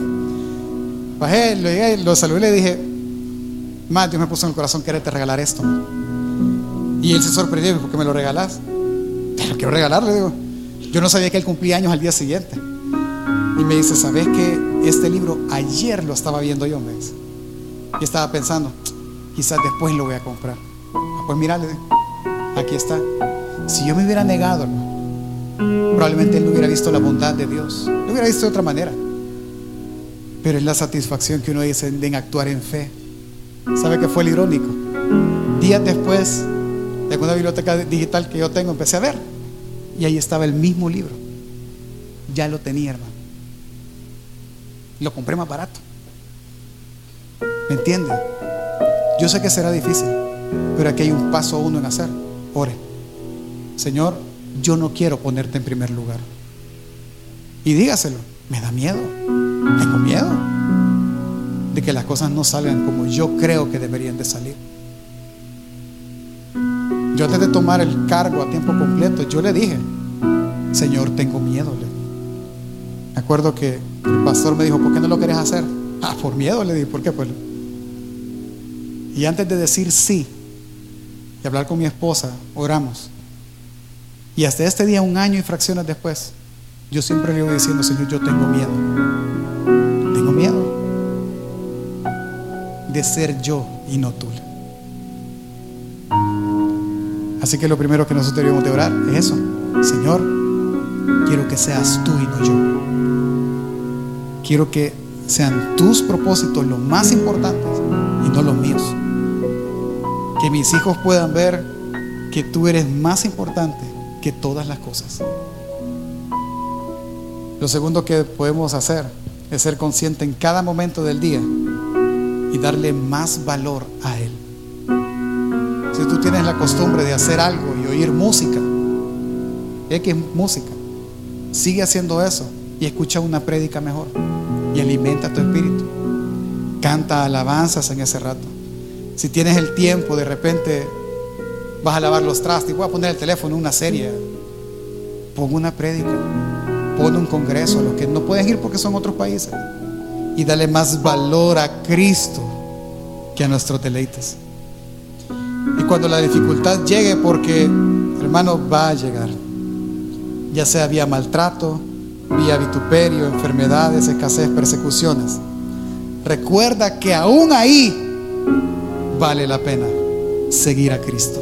[1.19, 2.79] bajé, lo llegué, lo saludé y le dije,
[3.89, 5.61] más Dios me puso en el corazón quererte regalar esto.
[7.03, 8.59] Y él se sorprendió, ¿por qué me lo regalas?
[9.37, 10.44] Te lo quiero regalarle, digo.
[10.95, 12.55] Yo no sabía que él cumplía años al día siguiente.
[12.55, 16.79] Y me dice, ¿sabes que este libro ayer lo estaba viendo yo?
[16.79, 17.11] Me dice.
[17.99, 18.71] Y estaba pensando,
[19.35, 20.55] quizás después lo voy a comprar.
[20.93, 21.59] Ah, pues mira,
[22.55, 22.97] aquí está.
[23.67, 24.67] Si yo me hubiera negado,
[25.57, 27.87] probablemente él no hubiera visto la bondad de Dios.
[27.87, 28.93] Lo hubiera visto de otra manera.
[30.43, 32.89] Pero es la satisfacción que uno dice en actuar en fe.
[33.81, 34.67] ¿Sabe qué fue el irónico?
[35.59, 36.45] Días después
[37.09, 39.34] de una biblioteca digital que yo tengo, empecé a ver.
[39.97, 41.13] Y ahí estaba el mismo libro.
[42.33, 43.11] Ya lo tenía, hermano.
[44.99, 45.79] Lo compré más barato.
[47.69, 48.13] ¿Me entiende?
[49.19, 50.07] Yo sé que será difícil,
[50.77, 52.09] pero aquí hay un paso uno en hacer.
[52.53, 52.73] Ore.
[53.75, 54.17] Señor,
[54.61, 56.19] yo no quiero ponerte en primer lugar.
[57.63, 58.17] Y dígaselo,
[58.49, 58.99] me da miedo.
[59.79, 60.29] Tengo miedo
[61.73, 64.55] de que las cosas no salgan como yo creo que deberían de salir.
[67.15, 69.77] Yo antes de tomar el cargo a tiempo completo, yo le dije,
[70.73, 71.73] Señor, tengo miedo.
[73.13, 75.63] Me acuerdo que el pastor me dijo, ¿por qué no lo querés hacer?
[76.01, 77.13] Ah, por miedo, le dije, ¿por qué?
[77.13, 77.29] Pues,
[79.15, 80.27] y antes de decir sí
[81.41, 83.09] y hablar con mi esposa, oramos.
[84.35, 86.33] Y hasta este día, un año y fracciones después,
[86.91, 88.71] yo siempre le voy diciendo, Señor, yo tengo miedo.
[90.13, 90.75] Tengo miedo
[92.91, 94.27] de ser yo y no tú.
[97.45, 99.35] Así que lo primero que nosotros debemos de orar es eso.
[99.83, 100.19] Señor,
[101.27, 102.53] quiero que seas tú y no yo.
[104.43, 104.91] Quiero que
[105.27, 107.69] sean tus propósitos los más importantes
[108.25, 108.81] y no los míos.
[110.41, 111.63] Que mis hijos puedan ver
[112.31, 113.85] que tú eres más importante
[114.23, 115.21] que todas las cosas.
[117.61, 119.05] Lo segundo que podemos hacer
[119.51, 121.41] es ser consciente en cada momento del día
[122.51, 124.24] y darle más valor a Él.
[125.95, 128.59] Si tú tienes la costumbre de hacer algo y oír música,
[129.89, 130.71] X música,
[131.53, 132.45] sigue haciendo eso
[132.81, 134.07] y escucha una prédica mejor
[134.75, 135.85] y alimenta tu espíritu.
[136.81, 138.45] Canta alabanzas en ese rato.
[139.15, 140.85] Si tienes el tiempo, de repente
[141.81, 144.11] vas a lavar los trastes, voy a poner el teléfono en una serie,
[145.33, 146.11] pon una prédica,
[146.97, 149.53] pon un congreso a los que no pueden ir porque son otros países
[150.35, 152.41] y dale más valor a Cristo
[153.33, 154.35] que a nuestros deleites.
[155.77, 159.29] Y cuando la dificultad llegue, porque hermano va a llegar,
[160.53, 161.79] ya sea vía maltrato,
[162.37, 165.37] vía vituperio, enfermedades, escasez, persecuciones,
[166.23, 167.93] recuerda que aún ahí
[169.19, 169.85] vale la pena
[170.49, 171.41] seguir a Cristo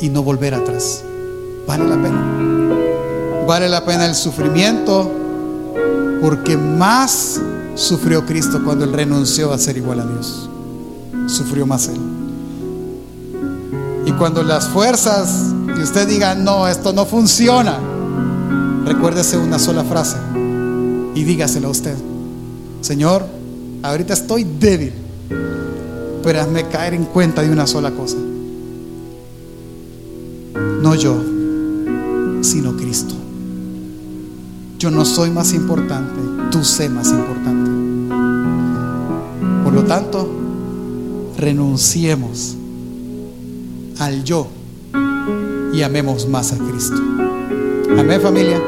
[0.00, 1.02] y no volver atrás.
[1.66, 2.24] Vale la pena.
[3.46, 5.10] Vale la pena el sufrimiento
[6.20, 7.40] porque más
[7.74, 10.48] sufrió Cristo cuando Él renunció a ser igual a Dios.
[11.26, 12.00] Sufrió más Él.
[14.06, 17.78] Y cuando las fuerzas y usted diga, no, esto no funciona,
[18.84, 20.16] recuérdese una sola frase
[21.14, 21.96] y dígaselo a usted.
[22.80, 23.26] Señor,
[23.82, 24.92] ahorita estoy débil,
[26.22, 28.16] pero hazme caer en cuenta de una sola cosa.
[30.82, 31.16] No yo,
[32.42, 33.14] sino Cristo.
[34.78, 37.70] Yo no soy más importante, tú sé más importante.
[39.64, 40.28] Por lo tanto,
[41.38, 42.56] renunciemos
[43.98, 44.48] al yo
[45.72, 46.96] y amemos más a Cristo.
[47.98, 48.60] Amén familia.